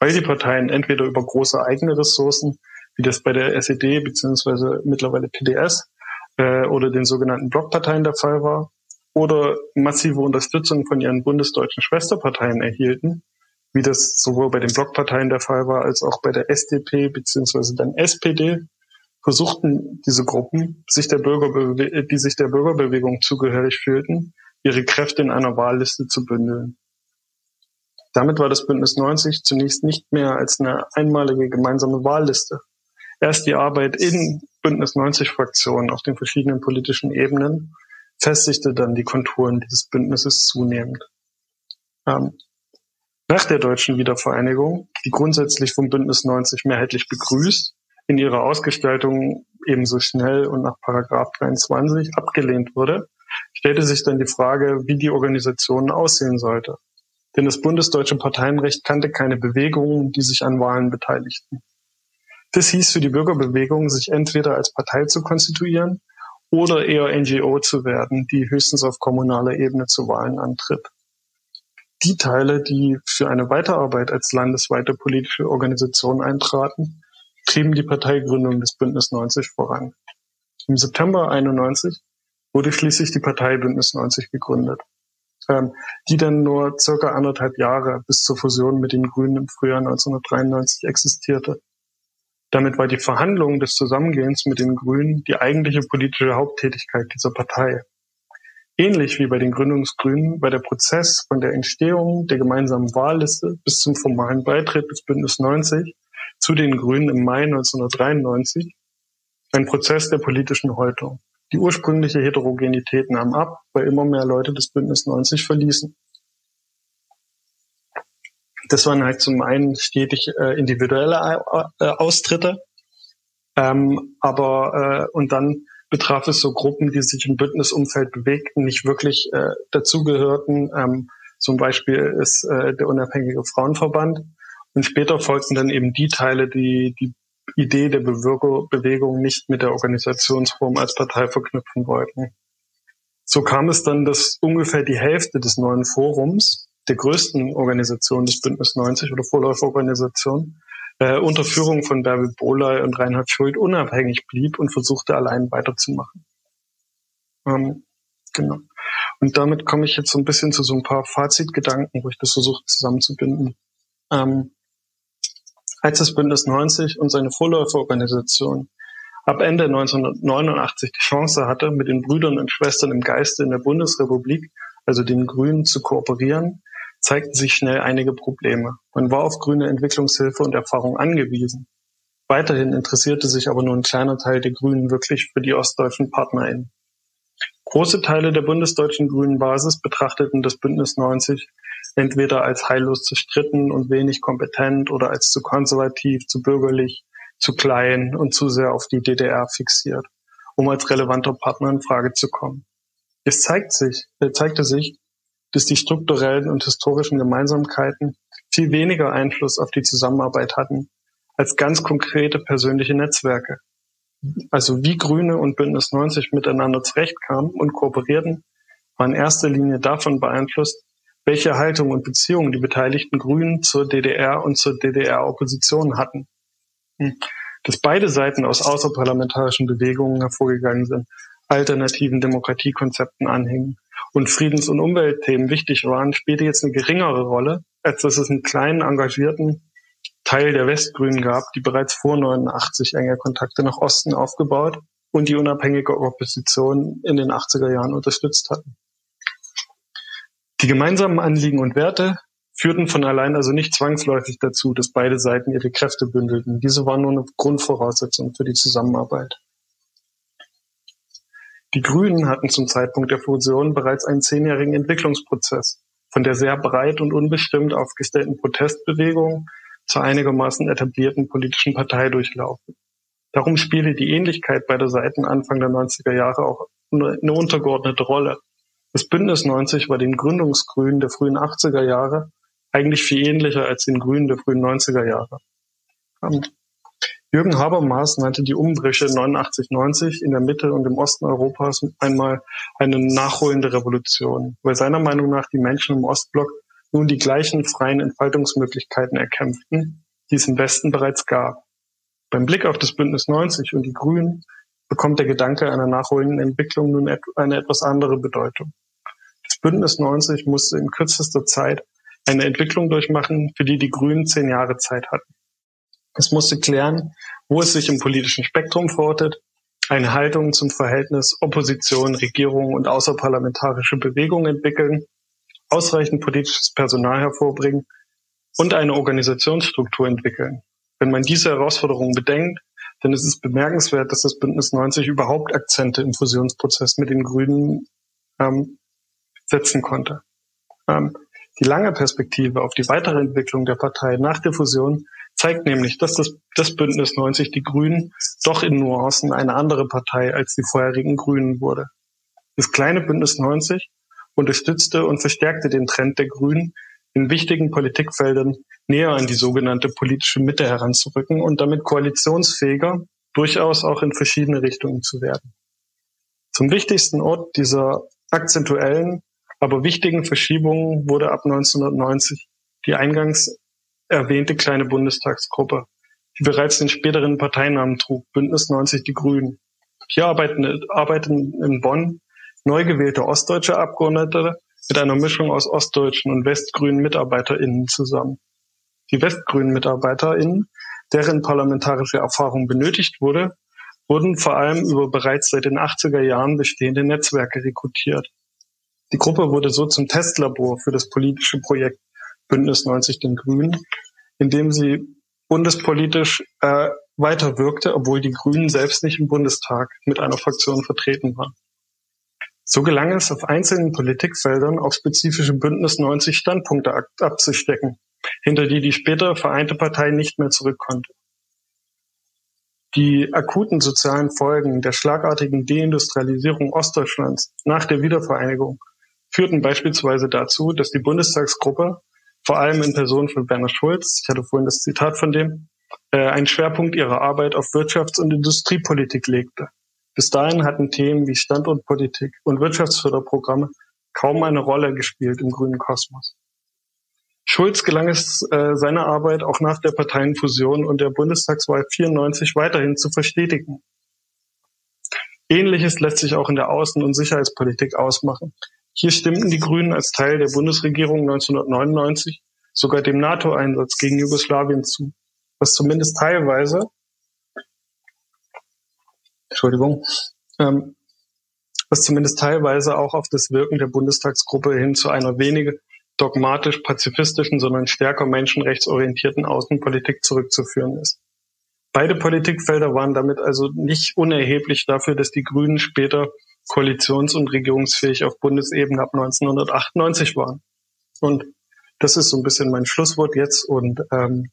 [0.00, 2.58] Weil die Parteien entweder über große eigene Ressourcen,
[2.96, 4.80] wie das bei der SED bzw.
[4.84, 5.88] mittlerweile PDS
[6.36, 8.70] äh, oder den sogenannten Blockparteien der Fall war,
[9.14, 13.22] oder massive Unterstützung von ihren bundesdeutschen Schwesterparteien erhielten,
[13.72, 17.74] wie das sowohl bei den Blockparteien der Fall war, als auch bei der SDP beziehungsweise
[17.74, 18.58] dann SPD,
[19.22, 24.34] versuchten diese Gruppen, sich der die sich der Bürgerbewegung zugehörig fühlten,
[24.66, 26.76] ihre Kräfte in einer Wahlliste zu bündeln.
[28.12, 32.58] Damit war das Bündnis 90 zunächst nicht mehr als eine einmalige gemeinsame Wahlliste.
[33.20, 37.74] Erst die Arbeit in Bündnis 90 Fraktionen auf den verschiedenen politischen Ebenen
[38.18, 41.04] festigte dann die Konturen dieses Bündnisses zunehmend.
[42.06, 42.36] Ähm,
[43.28, 47.74] nach der deutschen Wiedervereinigung, die grundsätzlich vom Bündnis 90 mehrheitlich begrüßt,
[48.08, 53.08] in ihrer Ausgestaltung ebenso schnell und nach Paragraph 23 abgelehnt wurde,
[53.52, 56.76] stellte sich dann die Frage, wie die Organisation aussehen sollte.
[57.36, 61.62] Denn das bundesdeutsche Parteienrecht kannte keine Bewegungen, die sich an Wahlen beteiligten.
[62.52, 66.00] Das hieß für die Bürgerbewegung, sich entweder als Partei zu konstituieren
[66.50, 70.88] oder eher NGO zu werden, die höchstens auf kommunaler Ebene zu Wahlen antritt
[72.06, 77.02] die Teile, die für eine Weiterarbeit als landesweite politische Organisation eintraten,
[77.46, 79.94] trieben die Parteigründung des Bündnis 90 voran.
[80.68, 82.00] Im September 91
[82.56, 84.80] wurde schließlich die Partei Bündnis 90 gegründet,
[85.50, 85.74] ähm,
[86.08, 90.88] die dann nur circa anderthalb Jahre bis zur Fusion mit den Grünen im Frühjahr 1993
[90.88, 91.60] existierte.
[92.50, 97.82] Damit war die Verhandlung des Zusammengehens mit den Grünen die eigentliche politische Haupttätigkeit dieser Partei.
[98.78, 103.80] Ähnlich wie bei den Gründungsgrünen war der Prozess von der Entstehung der gemeinsamen Wahlliste bis
[103.80, 105.94] zum formalen Beitritt des Bündnis 90
[106.38, 108.74] zu den Grünen im Mai 1993
[109.52, 111.20] ein Prozess der politischen Häutung.
[111.52, 115.96] Die ursprüngliche Heterogenität nahm ab, weil immer mehr Leute das Bündnis 90 verließen.
[118.68, 121.40] Das waren halt zum einen stetig äh, individuelle
[121.78, 122.58] äh, Austritte,
[123.56, 128.84] ähm, aber äh, und dann betraf es so Gruppen, die sich im Bündnisumfeld bewegten, nicht
[128.84, 130.70] wirklich äh, dazugehörten.
[130.76, 134.20] Ähm, zum Beispiel ist äh, der unabhängige Frauenverband.
[134.74, 137.14] Und später folgten dann eben die Teile, die die
[137.56, 142.34] Idee der Bewegung nicht mit der Organisationsform als Partei verknüpfen wollten.
[143.24, 148.40] So kam es dann, dass ungefähr die Hälfte des neuen Forums, der größten Organisation des
[148.40, 150.60] Bündnis 90 oder Vorläuferorganisation,
[150.98, 156.24] äh, unter Führung von Bärbel Bohley und Reinhard Schuld unabhängig blieb und versuchte allein weiterzumachen.
[157.46, 157.84] Ähm,
[158.32, 158.58] genau.
[159.20, 162.18] Und damit komme ich jetzt so ein bisschen zu so ein paar Fazitgedanken, wo ich
[162.18, 163.56] das versuche zusammenzubinden.
[164.12, 164.55] Ähm,
[165.82, 168.68] als das Bündnis 90 und seine Vorläuferorganisation
[169.26, 173.58] ab Ende 1989 die Chance hatte, mit den Brüdern und Schwestern im Geiste in der
[173.58, 174.52] Bundesrepublik,
[174.86, 176.62] also den Grünen, zu kooperieren,
[177.00, 178.76] zeigten sich schnell einige Probleme.
[178.94, 181.66] Man war auf grüne Entwicklungshilfe und Erfahrung angewiesen.
[182.28, 186.70] Weiterhin interessierte sich aber nur ein kleiner Teil der Grünen wirklich für die ostdeutschen PartnerInnen.
[187.64, 191.48] Große Teile der bundesdeutschen grünen Basis betrachteten das Bündnis 90
[191.96, 197.04] entweder als heillos zerstritten und wenig kompetent oder als zu konservativ, zu bürgerlich,
[197.38, 200.06] zu klein und zu sehr auf die DDR fixiert,
[200.54, 202.64] um als relevanter Partner in Frage zu kommen.
[203.24, 204.98] Es zeigt sich, äh, zeigte sich,
[205.52, 208.16] dass die strukturellen und historischen Gemeinsamkeiten
[208.52, 210.90] viel weniger Einfluss auf die Zusammenarbeit hatten
[211.36, 213.58] als ganz konkrete persönliche Netzwerke.
[214.50, 218.44] Also wie Grüne und Bündnis 90 miteinander zurechtkamen und kooperierten,
[218.96, 220.82] war in erster Linie davon beeinflusst,
[221.26, 226.28] welche Haltung und Beziehungen die beteiligten Grünen zur DDR und zur DDR-Opposition hatten.
[227.64, 231.08] Dass beide Seiten aus außerparlamentarischen Bewegungen hervorgegangen sind,
[231.48, 233.76] alternativen Demokratiekonzepten anhängen
[234.12, 238.42] und Friedens- und Umweltthemen wichtig waren, spielte jetzt eine geringere Rolle, als dass es einen
[238.42, 239.68] kleinen, engagierten
[240.22, 244.78] Teil der Westgrünen gab, die bereits vor 89 enge Kontakte nach Osten aufgebaut
[245.10, 248.76] und die unabhängige Opposition in den 80er Jahren unterstützt hatten.
[250.62, 252.16] Die gemeinsamen Anliegen und Werte
[252.54, 256.60] führten von allein also nicht zwangsläufig dazu, dass beide Seiten ihre Kräfte bündelten.
[256.60, 259.34] Diese waren nur eine Grundvoraussetzung für die Zusammenarbeit.
[261.74, 267.02] Die Grünen hatten zum Zeitpunkt der Fusion bereits einen zehnjährigen Entwicklungsprozess von der sehr breit
[267.02, 269.46] und unbestimmt aufgestellten Protestbewegung
[269.84, 272.74] zur einigermaßen etablierten politischen Partei durchlaufen.
[273.32, 278.38] Darum spiele die Ähnlichkeit beider Seiten Anfang der 90er Jahre auch eine untergeordnete Rolle.
[278.96, 282.30] Das Bündnis 90 war den Gründungsgrünen der frühen 80er Jahre
[282.72, 285.36] eigentlich viel ähnlicher als den Grünen der frühen 90er Jahre.
[287.30, 292.40] Jürgen Habermas nannte die Umbrüche 89-90 in der Mitte und im Osten Europas einmal
[292.76, 296.50] eine nachholende Revolution, weil seiner Meinung nach die Menschen im Ostblock
[296.90, 301.64] nun die gleichen freien Entfaltungsmöglichkeiten erkämpften, die es im Westen bereits gab.
[302.30, 304.42] Beim Blick auf das Bündnis 90 und die Grünen
[304.88, 308.72] bekommt der Gedanke einer nachholenden Entwicklung nun eine etwas andere Bedeutung.
[309.66, 311.82] Bündnis 90 musste in kürzester Zeit
[312.24, 315.34] eine Entwicklung durchmachen, für die die Grünen zehn Jahre Zeit hatten.
[316.14, 317.10] Es musste klären,
[317.48, 319.40] wo es sich im politischen Spektrum verortet,
[319.88, 325.02] eine Haltung zum Verhältnis Opposition, Regierung und außerparlamentarische Bewegung entwickeln,
[325.68, 327.88] ausreichend politisches Personal hervorbringen
[328.58, 330.62] und eine Organisationsstruktur entwickeln.
[331.00, 332.60] Wenn man diese Herausforderungen bedenkt,
[333.00, 337.88] dann ist es bemerkenswert, dass das Bündnis 90 überhaupt Akzente im Fusionsprozess mit den Grünen
[338.38, 338.78] ähm,
[339.46, 340.22] setzen konnte.
[340.88, 341.16] Ähm,
[341.58, 346.14] die lange Perspektive auf die weitere Entwicklung der Partei nach der Fusion zeigt nämlich, dass
[346.14, 348.12] das, das Bündnis 90 die Grünen
[348.44, 351.86] doch in Nuancen eine andere Partei als die vorherigen Grünen wurde.
[352.56, 353.90] Das kleine Bündnis 90
[354.34, 356.74] unterstützte und verstärkte den Trend der Grünen,
[357.14, 358.56] in wichtigen Politikfeldern
[358.88, 363.00] näher an die sogenannte politische Mitte heranzurücken und damit koalitionsfähiger,
[363.32, 365.54] durchaus auch in verschiedene Richtungen zu werden.
[366.52, 369.22] Zum wichtigsten Ort dieser akzentuellen
[369.60, 372.46] aber wichtigen Verschiebungen wurde ab 1990
[372.86, 373.56] die eingangs
[374.08, 375.84] erwähnte kleine Bundestagsgruppe,
[376.38, 379.58] die bereits den späteren Parteinamen trug, Bündnis 90 Die Grünen.
[380.08, 382.20] Hier arbeiten, arbeiten in Bonn
[382.64, 384.54] neu gewählte ostdeutsche Abgeordnete
[384.88, 388.38] mit einer Mischung aus ostdeutschen und westgrünen MitarbeiterInnen zusammen.
[389.10, 390.68] Die westgrünen MitarbeiterInnen,
[391.12, 393.56] deren parlamentarische Erfahrung benötigt wurde,
[394.08, 398.28] wurden vor allem über bereits seit den 80er Jahren bestehende Netzwerke rekrutiert.
[399.12, 401.98] Die Gruppe wurde so zum Testlabor für das politische Projekt
[402.48, 403.76] Bündnis 90 den Grünen,
[404.38, 405.06] in dem sie
[405.48, 411.36] bundespolitisch äh, weiter wirkte, obwohl die Grünen selbst nicht im Bundestag mit einer Fraktion vertreten
[411.36, 411.54] waren.
[412.64, 417.98] So gelang es, auf einzelnen Politikfeldern auf spezifische Bündnis 90 Standpunkte abzustecken,
[418.42, 421.12] hinter die die später vereinte Partei nicht mehr zurück konnte.
[422.96, 428.80] Die akuten sozialen Folgen der schlagartigen Deindustrialisierung Ostdeutschlands nach der Wiedervereinigung
[429.36, 432.00] führten beispielsweise dazu, dass die Bundestagsgruppe,
[432.44, 435.68] vor allem in Person von Werner Schulz, ich hatte vorhin das Zitat von dem,
[436.10, 439.68] äh, einen Schwerpunkt ihrer Arbeit auf Wirtschafts- und Industriepolitik legte.
[440.14, 443.68] Bis dahin hatten Themen wie Standortpolitik und Wirtschaftsförderprogramme
[444.14, 446.34] kaum eine Rolle gespielt im grünen Kosmos.
[447.44, 452.96] Schulz gelang es, äh, seine Arbeit auch nach der Parteienfusion und der Bundestagswahl 94 weiterhin
[452.96, 453.82] zu verstetigen.
[455.50, 458.54] Ähnliches lässt sich auch in der Außen- und Sicherheitspolitik ausmachen.
[458.98, 462.40] Hier stimmten die Grünen als Teil der Bundesregierung 1999
[462.72, 465.12] sogar dem NATO-Einsatz gegen Jugoslawien zu,
[465.58, 466.80] was zumindest teilweise,
[469.50, 470.02] Entschuldigung,
[470.58, 470.96] ähm,
[471.90, 475.72] was zumindest teilweise auch auf das Wirken der Bundestagsgruppe hin zu einer weniger
[476.16, 481.20] dogmatisch pazifistischen, sondern stärker menschenrechtsorientierten Außenpolitik zurückzuführen ist.
[481.92, 486.28] Beide Politikfelder waren damit also nicht unerheblich dafür, dass die Grünen später
[486.68, 490.62] koalitions- und regierungsfähig auf Bundesebene ab 1998 waren.
[491.20, 491.44] Und
[491.98, 494.50] das ist so ein bisschen mein Schlusswort jetzt und ähm,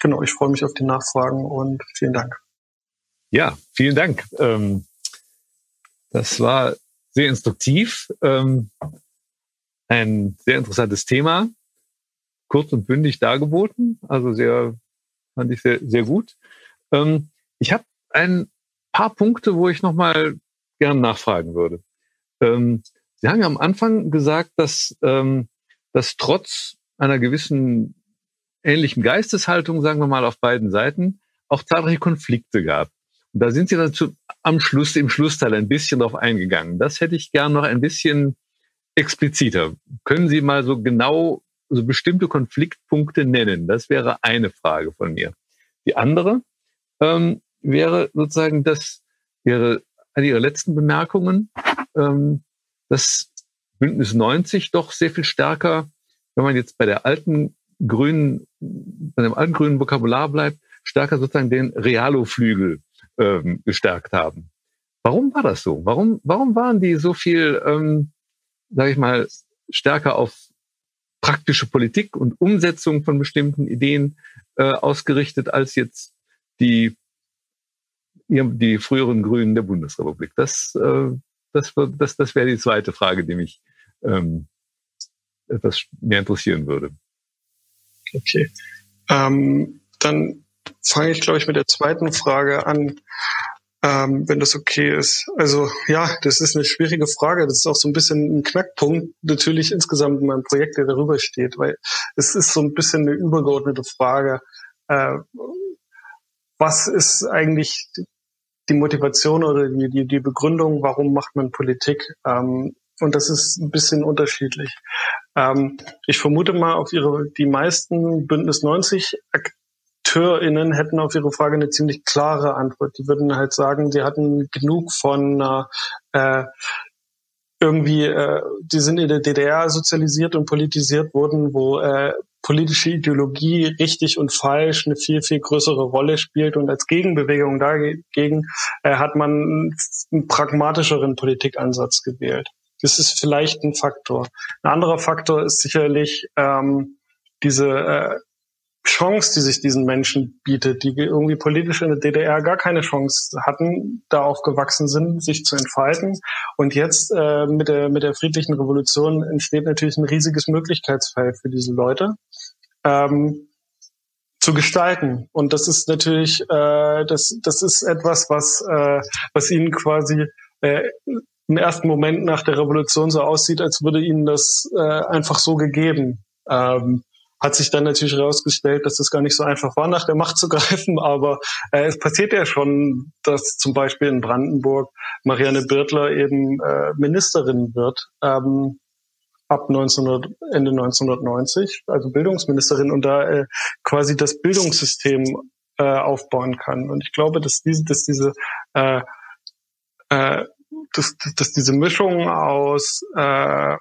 [0.00, 2.40] genau, ich freue mich auf die Nachfragen und vielen Dank.
[3.30, 4.24] Ja, vielen Dank.
[4.38, 4.86] Ähm,
[6.10, 6.74] das war
[7.10, 8.70] sehr instruktiv, ähm,
[9.88, 11.48] ein sehr interessantes Thema,
[12.48, 14.74] kurz und bündig dargeboten, also sehr,
[15.34, 16.36] fand ich sehr, sehr gut.
[16.90, 17.28] Ähm,
[17.58, 18.50] ich habe ein
[18.92, 20.36] paar Punkte, wo ich nochmal
[20.80, 21.82] gern nachfragen würde.
[22.40, 22.82] Ähm,
[23.16, 25.48] Sie haben ja am Anfang gesagt, dass, ähm,
[25.92, 28.02] dass trotz einer gewissen
[28.62, 32.88] ähnlichen Geisteshaltung, sagen wir mal, auf beiden Seiten auch zahlreiche Konflikte gab.
[33.32, 36.78] Und da sind Sie dazu am Schluss, im Schlussteil ein bisschen drauf eingegangen.
[36.78, 38.36] Das hätte ich gern noch ein bisschen
[38.94, 39.74] expliziter.
[40.04, 43.66] Können Sie mal so genau so bestimmte Konfliktpunkte nennen?
[43.68, 45.32] Das wäre eine Frage von mir.
[45.86, 46.42] Die andere
[47.00, 49.02] ähm, wäre sozusagen, das
[49.44, 49.82] wäre
[50.14, 51.50] eine Ihrer letzten Bemerkungen,
[51.96, 52.42] ähm,
[52.88, 53.32] dass
[53.78, 55.88] Bündnis 90 doch sehr viel stärker
[56.40, 57.54] wenn man jetzt bei der alten
[57.86, 62.80] grünen, bei dem alten grünen Vokabular bleibt, stärker sozusagen den Realo-Flügel
[63.18, 64.50] ähm, gestärkt haben.
[65.02, 65.84] Warum war das so?
[65.84, 68.12] Warum, warum waren die so viel, ähm,
[68.70, 69.28] sage ich mal,
[69.70, 70.48] stärker auf
[71.20, 74.18] praktische Politik und Umsetzung von bestimmten Ideen
[74.56, 76.14] äh, ausgerichtet als jetzt
[76.60, 76.96] die
[78.30, 80.32] die früheren Grünen der Bundesrepublik?
[80.36, 81.10] Das, äh,
[81.52, 83.60] das, das, das wäre die zweite Frage, die mich
[84.02, 84.46] ähm,
[85.48, 86.90] etwas mehr interessieren würde.
[88.14, 88.50] Okay.
[89.08, 90.44] Ähm, dann
[90.82, 93.00] fange ich, glaube ich, mit der zweiten Frage an,
[93.82, 95.26] ähm, wenn das okay ist.
[95.36, 97.46] Also ja, das ist eine schwierige Frage.
[97.46, 101.18] Das ist auch so ein bisschen ein Knackpunkt natürlich insgesamt in meinem Projekt, der darüber
[101.18, 101.76] steht, weil
[102.16, 104.40] es ist so ein bisschen eine übergeordnete Frage.
[104.88, 105.18] Äh,
[106.58, 107.88] was ist eigentlich
[108.70, 112.02] die Motivation oder die, die, die Begründung, warum macht man Politik?
[112.26, 114.74] Ähm, und das ist ein bisschen unterschiedlich.
[115.36, 121.56] Ähm, ich vermute mal, auf ihre, die meisten Bündnis 90 AkteurInnen hätten auf ihre Frage
[121.56, 122.96] eine ziemlich klare Antwort.
[122.98, 125.40] Die würden halt sagen, sie hatten genug von
[126.12, 126.44] äh,
[127.60, 133.66] irgendwie, äh, die sind in der DDR sozialisiert und politisiert worden, wo äh, politische Ideologie
[133.78, 136.56] richtig und falsch eine viel, viel größere Rolle spielt.
[136.56, 138.46] Und als Gegenbewegung dagegen
[138.82, 139.72] äh, hat man
[140.10, 142.48] einen pragmatischeren Politikansatz gewählt.
[142.82, 144.26] Das ist vielleicht ein Faktor.
[144.62, 146.96] Ein anderer Faktor ist sicherlich ähm,
[147.42, 148.16] diese äh,
[148.86, 153.38] Chance, die sich diesen Menschen bietet, die irgendwie politisch in der DDR gar keine Chance
[153.44, 156.18] hatten, da aufgewachsen sind, sich zu entfalten.
[156.56, 161.50] Und jetzt äh, mit, der, mit der friedlichen Revolution entsteht natürlich ein riesiges Möglichkeitsfeld für
[161.50, 162.14] diese Leute.
[162.84, 163.48] Ähm,
[164.40, 165.28] zu gestalten.
[165.32, 169.00] Und das ist natürlich, äh, das, das ist etwas, was, äh,
[169.34, 170.24] was ihnen quasi
[170.62, 170.88] äh,
[171.46, 175.56] im ersten Moment nach der Revolution so aussieht, als würde ihnen das äh, einfach so
[175.56, 176.24] gegeben.
[176.48, 177.02] Ähm,
[177.40, 180.36] hat sich dann natürlich herausgestellt, dass das gar nicht so einfach war, nach der Macht
[180.36, 180.98] zu greifen.
[180.98, 181.38] Aber
[181.72, 184.90] äh, es passiert ja schon, dass zum Beispiel in Brandenburg
[185.24, 187.98] Marianne Birtler eben äh, Ministerin wird.
[188.22, 188.78] Ähm,
[189.48, 193.46] ab 1900, Ende 1990, also Bildungsministerin und da äh,
[193.82, 195.24] quasi das Bildungssystem
[195.76, 196.88] äh, aufbauen kann.
[196.88, 198.32] Und ich glaube, dass diese, dass diese
[198.74, 199.00] äh,
[200.10, 200.44] äh,
[200.92, 203.76] dass, dass diese Mischung aus äh,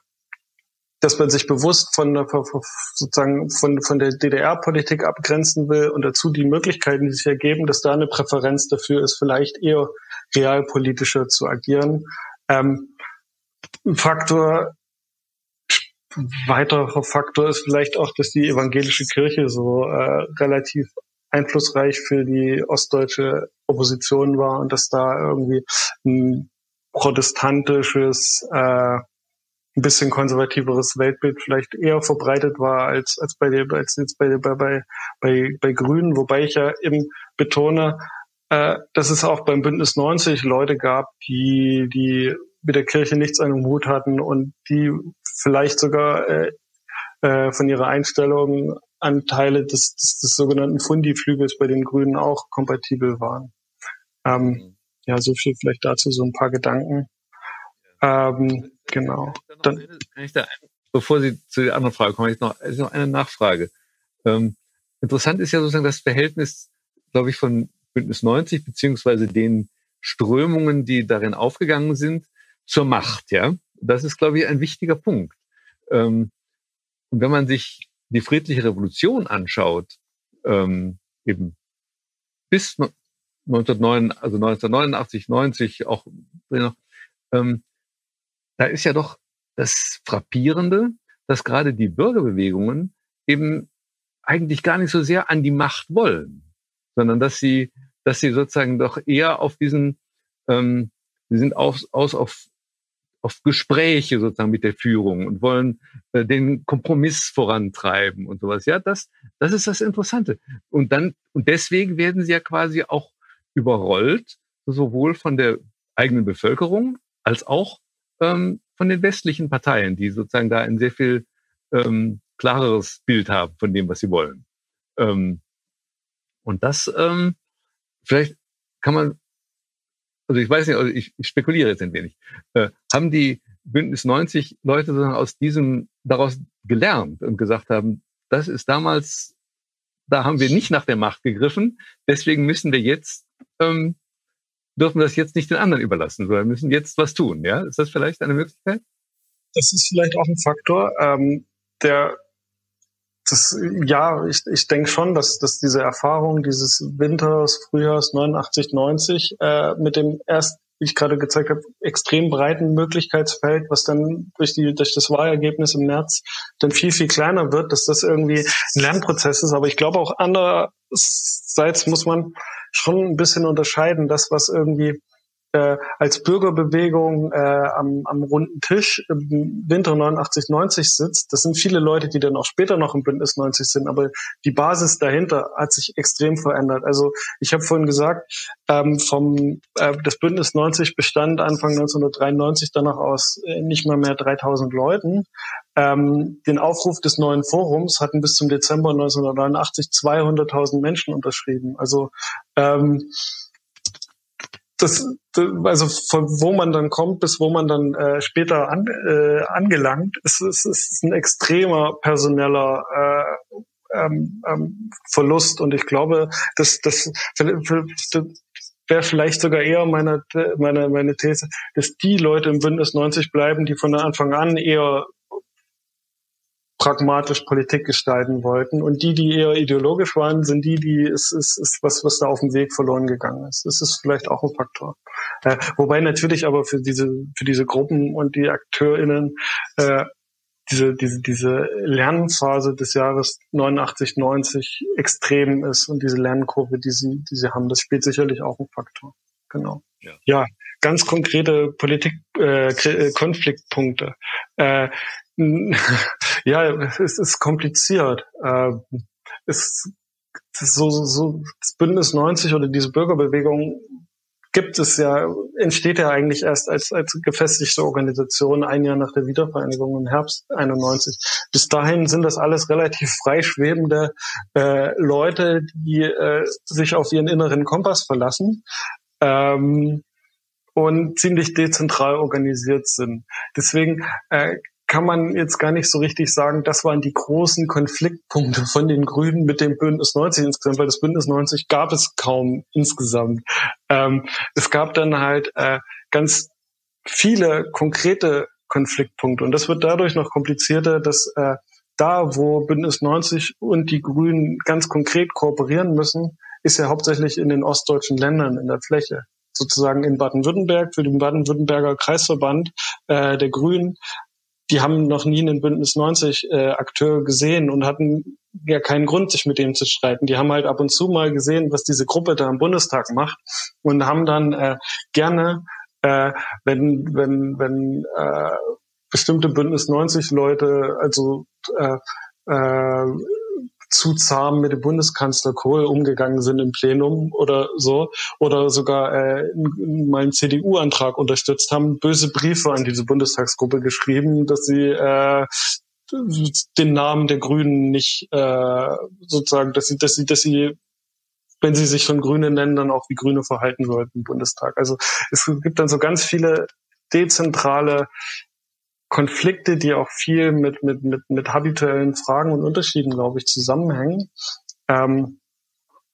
[1.01, 2.13] dass man sich bewusst von
[2.95, 7.81] sozusagen von, von der DDR-Politik abgrenzen will und dazu die Möglichkeiten, die sich ergeben, dass
[7.81, 9.87] da eine Präferenz dafür ist, vielleicht eher
[10.35, 12.05] realpolitischer zu agieren.
[12.49, 12.95] Ähm,
[13.85, 14.73] ein Faktor,
[16.47, 20.89] weiterer Faktor ist vielleicht auch, dass die evangelische Kirche so äh, relativ
[21.31, 25.63] einflussreich für die ostdeutsche Opposition war und dass da irgendwie
[26.05, 26.49] ein
[26.91, 28.99] protestantisches äh,
[29.75, 34.37] ein bisschen konservativeres Weltbild vielleicht eher verbreitet war als, als bei der, als jetzt bei,
[34.37, 34.81] bei, bei,
[35.21, 37.97] bei, bei Grünen, wobei ich ja eben betone,
[38.49, 43.39] äh, dass es auch beim Bündnis 90 Leute gab, die, die mit der Kirche nichts
[43.39, 44.91] an dem Hut hatten und die
[45.41, 46.51] vielleicht sogar äh,
[47.21, 53.19] äh, von ihrer Einstellung Anteile des, des, des sogenannten Fundi-Flügels bei den Grünen auch kompatibel
[53.19, 53.53] waren.
[54.25, 54.77] Ähm, mhm.
[55.05, 57.07] ja, so viel vielleicht dazu, so ein paar Gedanken.
[58.01, 59.33] Ähm, genau.
[59.61, 59.77] Dann,
[60.13, 60.47] kann ich da,
[60.91, 63.69] bevor Sie zu der anderen Frage kommen, ich noch, ist noch eine Nachfrage.
[64.25, 64.55] Ähm,
[65.01, 66.69] interessant ist ja sozusagen das Verhältnis,
[67.11, 69.69] glaube ich, von Bündnis 90 beziehungsweise den
[70.01, 72.25] Strömungen, die darin aufgegangen sind,
[72.65, 73.31] zur Macht.
[73.31, 75.35] Ja, das ist, glaube ich, ein wichtiger Punkt.
[75.91, 76.31] Ähm,
[77.09, 79.95] und wenn man sich die friedliche Revolution anschaut,
[80.45, 81.55] ähm, eben
[82.49, 82.77] bis
[83.45, 86.05] 1909, also 1989, 90, auch
[87.31, 87.63] ähm,
[88.59, 89.17] da ist ja doch
[89.55, 90.89] das Frappierende,
[91.27, 92.93] dass gerade die Bürgerbewegungen
[93.25, 93.69] eben
[94.21, 96.43] eigentlich gar nicht so sehr an die Macht wollen,
[96.95, 97.71] sondern dass sie,
[98.03, 99.97] dass sie sozusagen doch eher auf diesen,
[100.49, 100.91] ähm,
[101.29, 102.47] sie sind aus, aus auf,
[103.21, 105.79] auf Gespräche sozusagen mit der Führung und wollen
[106.11, 108.65] äh, den Kompromiss vorantreiben und sowas.
[108.65, 110.37] Ja, das, das ist das Interessante.
[110.69, 113.13] Und dann, und deswegen werden sie ja quasi auch
[113.53, 115.59] überrollt, sowohl von der
[115.95, 117.79] eigenen Bevölkerung als auch
[118.21, 121.25] ähm, von den westlichen Parteien, die sozusagen da ein sehr viel
[121.71, 124.45] ähm, klareres Bild haben von dem, was sie wollen.
[124.97, 125.41] Ähm,
[126.43, 127.35] und das ähm,
[128.03, 128.35] vielleicht
[128.81, 129.19] kann man,
[130.27, 132.17] also ich weiß nicht, also ich, ich spekuliere jetzt ein wenig,
[132.53, 138.47] äh, haben die Bündnis 90 Leute sozusagen aus diesem daraus gelernt und gesagt haben, das
[138.47, 139.35] ist damals,
[140.07, 143.27] da haben wir nicht nach der Macht gegriffen, deswegen müssen wir jetzt
[143.59, 143.95] ähm,
[144.79, 147.43] dürfen das jetzt nicht den anderen überlassen, sondern müssen jetzt was tun.
[147.43, 148.81] Ja, ist das vielleicht eine Möglichkeit?
[149.53, 150.91] Das ist vielleicht auch ein Faktor.
[150.99, 151.45] Ähm,
[151.81, 152.17] der
[153.31, 153.55] das,
[153.85, 159.75] ja, ich, ich denke schon, dass, dass diese Erfahrung dieses Winters, Frühjahrs 89, 90 äh,
[159.75, 164.73] mit dem erst, wie ich gerade gezeigt habe, extrem breiten Möglichkeitsfeld, was dann durch, die,
[164.73, 166.21] durch das Wahlergebnis im März
[166.59, 169.53] dann viel, viel kleiner wird, dass das irgendwie ein Lernprozess ist.
[169.53, 172.33] Aber ich glaube auch andererseits muss man
[172.71, 175.01] schon ein bisschen unterscheiden, das, was irgendwie
[175.51, 181.33] äh, als Bürgerbewegung äh, am, am runden Tisch im Winter 89, 90 sitzt.
[181.33, 184.09] Das sind viele Leute, die dann auch später noch im Bündnis 90 sind, aber
[184.45, 186.83] die Basis dahinter hat sich extrem verändert.
[186.85, 188.31] Also ich habe vorhin gesagt,
[188.69, 194.15] ähm, vom äh, das Bündnis 90 bestand Anfang 1993 danach aus äh, nicht mal mehr
[194.15, 195.23] 3000 Leuten.
[195.75, 201.75] Ähm, den Aufruf des neuen Forums hatten bis zum Dezember 1989 200.000 Menschen unterschrieben.
[201.77, 202.09] Also
[202.55, 203.09] ähm,
[204.79, 205.05] das,
[205.63, 210.17] also von wo man dann kommt bis wo man dann äh, später an, äh, angelangt,
[210.23, 213.55] ist, ist, ist ein extremer personeller äh,
[213.93, 215.61] ähm, ähm, Verlust.
[215.61, 217.11] Und ich glaube, dass das
[218.87, 220.23] wäre vielleicht sogar eher meine,
[220.57, 225.05] meine, meine These, dass die Leute im Bündnis 90 bleiben, die von Anfang an eher
[226.79, 228.81] pragmatisch Politik gestalten wollten.
[228.81, 232.27] Und die, die eher ideologisch waren, sind die, die ist, ist, ist was, was da
[232.27, 233.65] auf dem Weg verloren gegangen ist.
[233.65, 234.95] Das ist vielleicht auch ein Faktor.
[235.43, 237.07] Äh, wobei natürlich aber für diese,
[237.37, 239.35] für diese Gruppen und die AkteurInnen
[239.75, 240.05] äh,
[240.71, 247.23] diese, diese, diese Lernphase des Jahres 89, 90 extrem ist und diese Lernkurve, die sie,
[247.29, 249.15] die sie haben, das spielt sicherlich auch ein Faktor.
[249.49, 249.81] Genau.
[250.01, 250.45] Ja, ja
[250.81, 254.13] ganz konkrete Politik, äh, äh Konfliktpunkte.
[254.55, 254.89] Äh,
[256.45, 258.25] ja, es ist kompliziert.
[258.43, 258.71] Äh,
[259.45, 259.89] es,
[260.53, 263.79] so, so, das Bündnis 90 oder diese Bürgerbewegung
[264.51, 265.27] gibt es ja,
[265.59, 270.45] entsteht ja eigentlich erst als, als gefestigte Organisation ein Jahr nach der Wiedervereinigung im Herbst
[270.49, 271.17] 91.
[271.51, 274.13] Bis dahin sind das alles relativ freischwebende
[274.55, 278.63] äh, Leute, die äh, sich auf ihren inneren Kompass verlassen.
[279.21, 280.03] Ähm,
[280.73, 283.25] und ziemlich dezentral organisiert sind.
[283.57, 284.57] Deswegen äh,
[284.89, 289.05] kann man jetzt gar nicht so richtig sagen, das waren die großen Konfliktpunkte von den
[289.05, 293.41] Grünen mit dem Bündnis 90 insgesamt, weil das Bündnis 90 gab es kaum insgesamt.
[293.87, 295.77] Ähm, es gab dann halt äh,
[296.09, 296.49] ganz
[297.05, 301.55] viele konkrete Konfliktpunkte und das wird dadurch noch komplizierter, dass äh,
[301.95, 307.49] da, wo Bündnis 90 und die Grünen ganz konkret kooperieren müssen, ist ja hauptsächlich in
[307.49, 309.21] den ostdeutschen Ländern in der Fläche
[309.53, 312.71] sozusagen in Baden-Württemberg für den Baden-Württemberger Kreisverband
[313.07, 313.95] äh, der Grünen
[314.71, 319.31] die haben noch nie einen Bündnis 90 äh, Akteur gesehen und hatten ja keinen Grund,
[319.31, 320.25] sich mit dem zu streiten.
[320.25, 323.37] Die haben halt ab und zu mal gesehen, was diese Gruppe da im Bundestag macht
[323.81, 324.77] und haben dann äh,
[325.13, 325.63] gerne,
[326.01, 326.31] äh,
[326.65, 328.55] wenn, wenn, wenn äh,
[329.11, 331.45] bestimmte Bündnis 90 Leute, also
[331.77, 331.97] äh,
[332.47, 333.05] äh,
[333.89, 339.43] zu zahm mit dem Bundeskanzler Kohl umgegangen sind im Plenum oder so oder sogar äh,
[339.55, 345.45] mal einen CDU-Antrag unterstützt haben, böse Briefe an diese Bundestagsgruppe geschrieben, dass sie äh,
[346.77, 348.87] den Namen der Grünen nicht äh,
[349.27, 350.77] sozusagen, dass sie, dass sie, dass sie
[351.61, 354.77] wenn sie sich schon Grüne nennen, dann auch wie Grüne verhalten sollten im Bundestag.
[354.77, 354.97] Also
[355.31, 356.67] es gibt dann so ganz viele
[357.13, 358.07] dezentrale
[359.09, 364.29] Konflikte, die auch viel mit, mit, mit, mit habituellen Fragen und Unterschieden, glaube ich, zusammenhängen.
[364.87, 365.39] Ähm,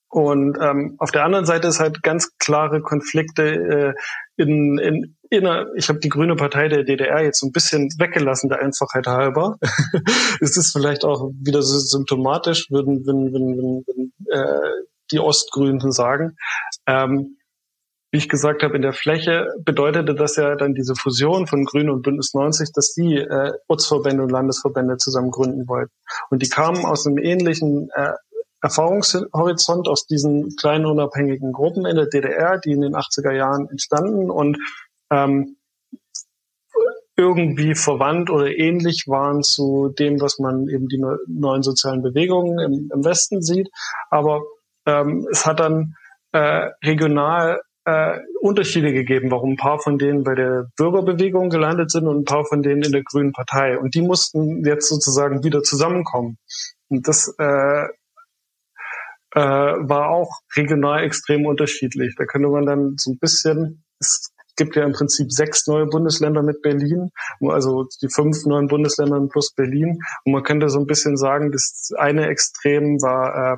[0.08, 3.94] und ähm, auf der anderen Seite ist halt ganz klare Konflikte äh,
[4.42, 8.50] in, in inner, ich habe die Grüne Partei der DDR jetzt so ein bisschen weggelassen,
[8.50, 9.58] der Einfachheit halber.
[10.40, 16.38] es ist vielleicht auch wieder so symptomatisch, würden, würden, würden, würden, äh, die Ostgrünen sagen.
[16.88, 17.38] Ähm,
[18.16, 21.90] wie ich gesagt habe, in der Fläche bedeutete das ja dann diese Fusion von Grünen
[21.90, 25.92] und Bündnis 90, dass die äh, Ortsverbände und Landesverbände zusammen gründen wollten.
[26.30, 28.14] Und die kamen aus einem ähnlichen äh,
[28.62, 34.32] Erfahrungshorizont aus diesen kleinen unabhängigen Gruppen in der DDR, die in den 80er Jahren entstanden
[34.32, 34.60] und
[35.12, 35.58] ähm,
[37.18, 42.90] irgendwie verwandt oder ähnlich waren zu dem, was man eben die neuen sozialen Bewegungen im,
[42.94, 43.68] im Westen sieht.
[44.10, 44.42] Aber
[44.86, 45.96] ähm, es hat dann
[46.32, 52.08] äh, regional äh, Unterschiede gegeben, warum ein paar von denen bei der Bürgerbewegung gelandet sind
[52.08, 53.78] und ein paar von denen in der Grünen Partei.
[53.78, 56.38] Und die mussten jetzt sozusagen wieder zusammenkommen.
[56.90, 57.86] Und das äh,
[59.36, 62.16] äh, war auch regional extrem unterschiedlich.
[62.18, 66.42] Da könnte man dann so ein bisschen, es gibt ja im Prinzip sechs neue Bundesländer
[66.42, 67.10] mit Berlin,
[67.42, 70.00] also die fünf neuen Bundesländer plus Berlin.
[70.24, 73.58] Und man könnte so ein bisschen sagen, das eine Extrem war äh,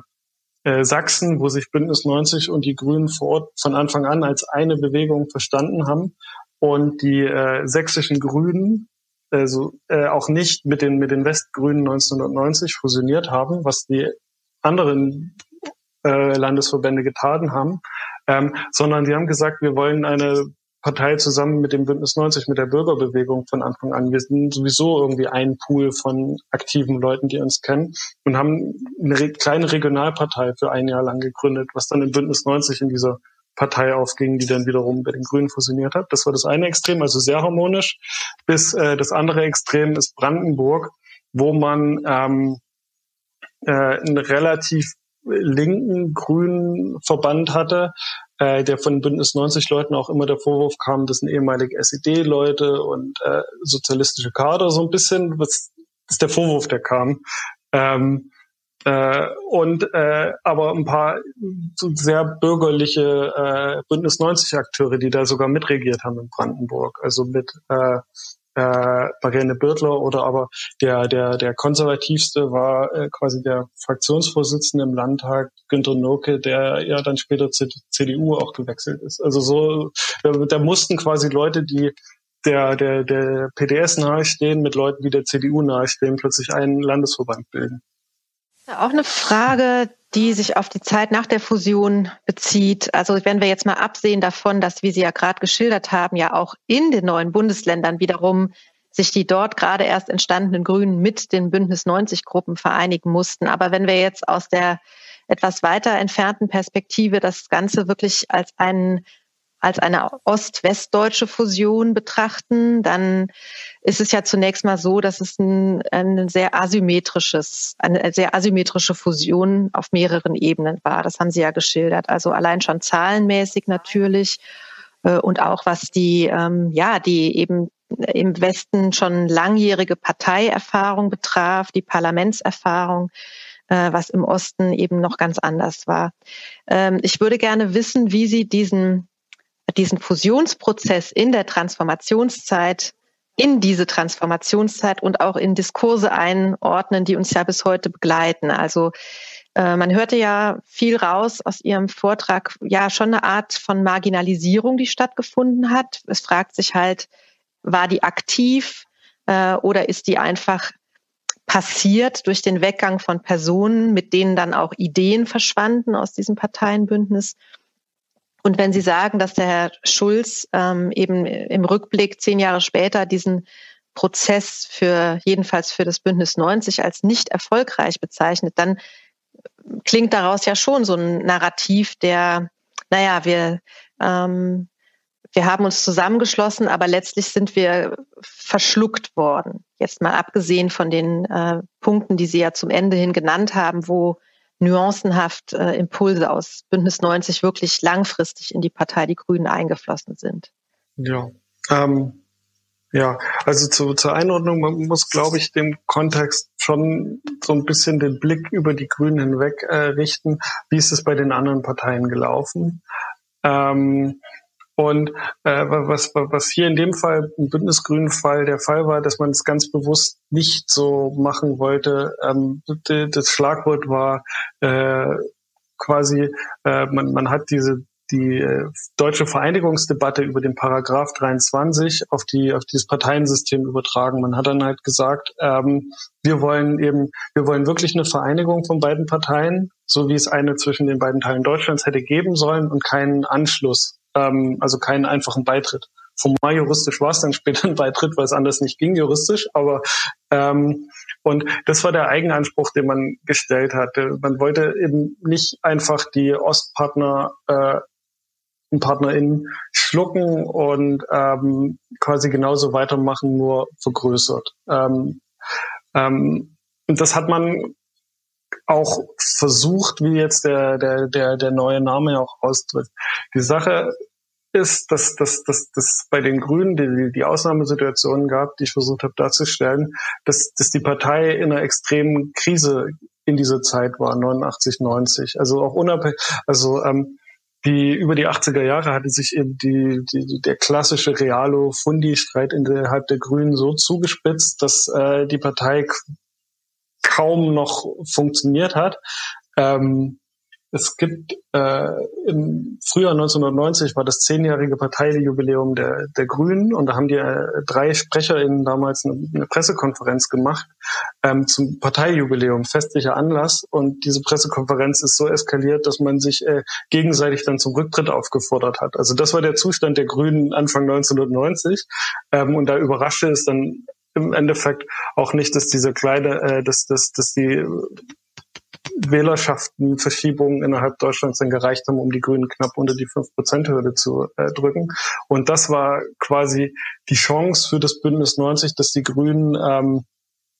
[0.64, 4.44] äh, Sachsen, wo sich Bündnis 90 und die Grünen vor Ort von Anfang an als
[4.44, 6.16] eine Bewegung verstanden haben.
[6.60, 8.88] Und die äh, sächsischen Grünen
[9.30, 14.08] also äh, auch nicht mit den mit den Westgrünen 1990 fusioniert haben, was die
[14.62, 15.36] anderen
[16.04, 17.80] äh, Landesverbände getan haben,
[18.26, 20.46] ähm, sondern sie haben gesagt, wir wollen eine
[20.82, 24.12] Partei zusammen mit dem Bündnis 90, mit der Bürgerbewegung von Anfang an.
[24.12, 29.32] Wir sind sowieso irgendwie ein Pool von aktiven Leuten, die uns kennen und haben eine
[29.32, 33.18] kleine Regionalpartei für ein Jahr lang gegründet, was dann im Bündnis 90 in dieser
[33.56, 36.06] Partei aufging, die dann wiederum bei den Grünen fusioniert hat.
[36.10, 37.98] Das war das eine Extrem, also sehr harmonisch.
[38.46, 40.90] Bis äh, das andere Extrem ist Brandenburg,
[41.32, 42.58] wo man ähm,
[43.66, 44.92] äh, einen relativ
[45.24, 47.92] linken grünen Verband hatte,
[48.38, 52.82] äh, der von Bündnis 90 Leuten auch immer der Vorwurf kam, das sind ehemalige SED-Leute
[52.82, 55.38] und äh, sozialistische Kader so ein bisschen.
[55.38, 55.70] Was
[56.08, 57.20] ist der Vorwurf, der kam.
[57.72, 58.30] Ähm,
[58.84, 61.18] äh, und äh, aber ein paar
[61.76, 67.50] sehr bürgerliche äh, Bündnis 90 Akteure, die da sogar mitregiert haben in Brandenburg, also mit
[67.68, 67.98] äh,
[68.58, 70.48] äh, Marianne Birtler oder aber
[70.82, 77.00] der, der, der konservativste war äh, quasi der Fraktionsvorsitzende im Landtag, Günter Noke, der ja
[77.02, 79.20] dann später zur CDU auch gewechselt ist.
[79.22, 79.90] Also so,
[80.24, 81.92] da, da mussten quasi Leute, die
[82.44, 87.82] der, der, der PDS nahestehen, mit Leuten, die der CDU nahestehen, plötzlich einen Landesverband bilden.
[88.76, 92.92] Auch eine Frage, die sich auf die Zeit nach der Fusion bezieht.
[92.94, 96.34] Also wenn wir jetzt mal absehen davon, dass, wie Sie ja gerade geschildert haben, ja
[96.34, 98.52] auch in den neuen Bundesländern wiederum
[98.90, 103.46] sich die dort gerade erst entstandenen Grünen mit den Bündnis 90 Gruppen vereinigen mussten.
[103.46, 104.80] Aber wenn wir jetzt aus der
[105.28, 109.04] etwas weiter entfernten Perspektive das Ganze wirklich als einen
[109.60, 113.26] als eine ost-westdeutsche Fusion betrachten, dann
[113.82, 118.94] ist es ja zunächst mal so, dass es ein, ein sehr asymmetrisches, eine sehr asymmetrische
[118.94, 121.02] Fusion auf mehreren Ebenen war.
[121.02, 122.08] Das haben Sie ja geschildert.
[122.08, 124.38] Also allein schon zahlenmäßig natürlich
[125.02, 131.72] äh, und auch was die, ähm, ja, die eben im Westen schon langjährige Parteierfahrung betraf,
[131.72, 133.10] die Parlamentserfahrung,
[133.68, 136.12] äh, was im Osten eben noch ganz anders war.
[136.68, 139.08] Ähm, ich würde gerne wissen, wie Sie diesen
[139.76, 142.94] diesen Fusionsprozess in der Transformationszeit
[143.38, 148.50] in diese Transformationszeit und auch in Diskurse einordnen, die uns ja bis heute begleiten.
[148.50, 148.90] Also
[149.54, 154.76] äh, man hörte ja viel raus aus Ihrem Vortrag, ja schon eine Art von Marginalisierung,
[154.76, 156.00] die stattgefunden hat.
[156.08, 157.08] Es fragt sich halt,
[157.62, 158.84] war die aktiv
[159.26, 160.72] äh, oder ist die einfach
[161.46, 167.36] passiert durch den Weggang von Personen, mit denen dann auch Ideen verschwanden aus diesem Parteienbündnis?
[168.48, 173.04] Und wenn Sie sagen, dass der Herr Schulz ähm, eben im Rückblick zehn Jahre später
[173.04, 173.46] diesen
[173.92, 178.78] Prozess für jedenfalls für das Bündnis 90 als nicht erfolgreich bezeichnet, dann
[179.84, 182.48] klingt daraus ja schon so ein Narrativ, der,
[182.88, 183.60] naja, wir,
[184.00, 184.70] ähm,
[185.34, 189.62] wir haben uns zusammengeschlossen, aber letztlich sind wir verschluckt worden.
[189.78, 193.88] Jetzt mal abgesehen von den äh, Punkten, die Sie ja zum Ende hin genannt haben,
[193.88, 194.18] wo
[194.58, 200.52] nuancenhaft äh, Impulse aus Bündnis 90 wirklich langfristig in die Partei Die Grünen eingeflossen sind.
[200.96, 201.28] Ja,
[201.70, 202.24] ähm,
[202.90, 207.98] ja, also zu, zur Einordnung, man muss, glaube ich, dem Kontext schon so ein bisschen
[207.98, 210.38] den Blick über die Grünen hinweg äh, richten.
[210.70, 212.82] Wie ist es bei den anderen Parteien gelaufen?
[213.42, 214.20] Ähm,
[214.78, 215.10] und
[215.42, 219.30] äh, was, was hier in dem Fall, im Bündnisgrünen Fall der Fall war, dass man
[219.30, 222.14] es ganz bewusst nicht so machen wollte.
[222.22, 224.22] Ähm, das Schlagwort war
[224.60, 225.16] äh,
[225.78, 226.30] quasi,
[226.62, 227.78] äh, man, man hat diese
[228.12, 234.20] die äh, deutsche Vereinigungsdebatte über den Paragraph 23 auf die auf dieses Parteiensystem übertragen.
[234.20, 235.90] Man hat dann halt gesagt, ähm,
[236.22, 240.54] wir wollen eben, wir wollen wirklich eine Vereinigung von beiden Parteien, so wie es eine
[240.54, 245.44] zwischen den beiden Teilen Deutschlands hätte geben sollen und keinen Anschluss ähm, also keinen einfachen
[245.44, 245.86] Beitritt.
[246.20, 249.82] Formal juristisch war es dann später ein Beitritt, weil es anders nicht ging juristisch, aber
[250.30, 250.88] ähm,
[251.22, 254.18] und das war der Eigenanspruch, den man gestellt hatte.
[254.20, 257.78] Man wollte eben nicht einfach die Ostpartner äh,
[258.78, 264.50] PartnerInnen schlucken und ähm, quasi genauso weitermachen, nur vergrößert.
[264.68, 265.20] Ähm,
[265.94, 266.56] ähm,
[266.86, 267.74] und das hat man
[268.66, 272.90] auch versucht, wie jetzt der, der, der, der neue Name auch ausdrückt.
[273.34, 273.90] Die Sache
[274.52, 279.02] ist, dass, dass, dass, dass bei den Grünen die, die Ausnahmesituation gab, die ich versucht
[279.02, 279.92] habe darzustellen,
[280.24, 282.86] dass, dass die Partei in einer extremen Krise
[283.24, 285.34] in dieser Zeit war, 89, 90.
[285.38, 287.18] Also auch unabhängig, also ähm,
[287.64, 293.18] die über die 80er Jahre hatte sich eben die, die, der klassische Realo-Fundi-Streit innerhalb der
[293.18, 295.84] Grünen so zugespitzt, dass äh, die Partei
[297.02, 298.96] kaum noch funktioniert hat.
[299.56, 300.20] Ähm,
[300.70, 301.88] es gibt äh,
[302.26, 307.46] im Frühjahr 1990 war das zehnjährige Parteijubiläum der, der Grünen und da haben die äh,
[307.66, 310.66] drei SprecherInnen damals eine, eine Pressekonferenz gemacht
[311.22, 313.64] ähm, zum Parteijubiläum, festlicher Anlass.
[313.70, 318.80] Und diese Pressekonferenz ist so eskaliert, dass man sich äh, gegenseitig dann zum Rücktritt aufgefordert
[318.80, 318.96] hat.
[318.96, 321.86] Also das war der Zustand der Grünen Anfang 1990
[322.32, 324.84] ähm, und da überraschte es dann im Endeffekt
[325.16, 327.64] auch nicht, dass diese kleine, äh, dass, dass, dass die
[329.06, 334.52] Wählerschaftenverschiebungen innerhalb Deutschlands dann gereicht haben, um die Grünen knapp unter die 5-Prozent-Hürde zu äh,
[334.52, 334.88] drücken.
[335.28, 336.74] Und das war quasi
[337.08, 340.04] die Chance für das Bündnis 90, dass die Grünen ähm,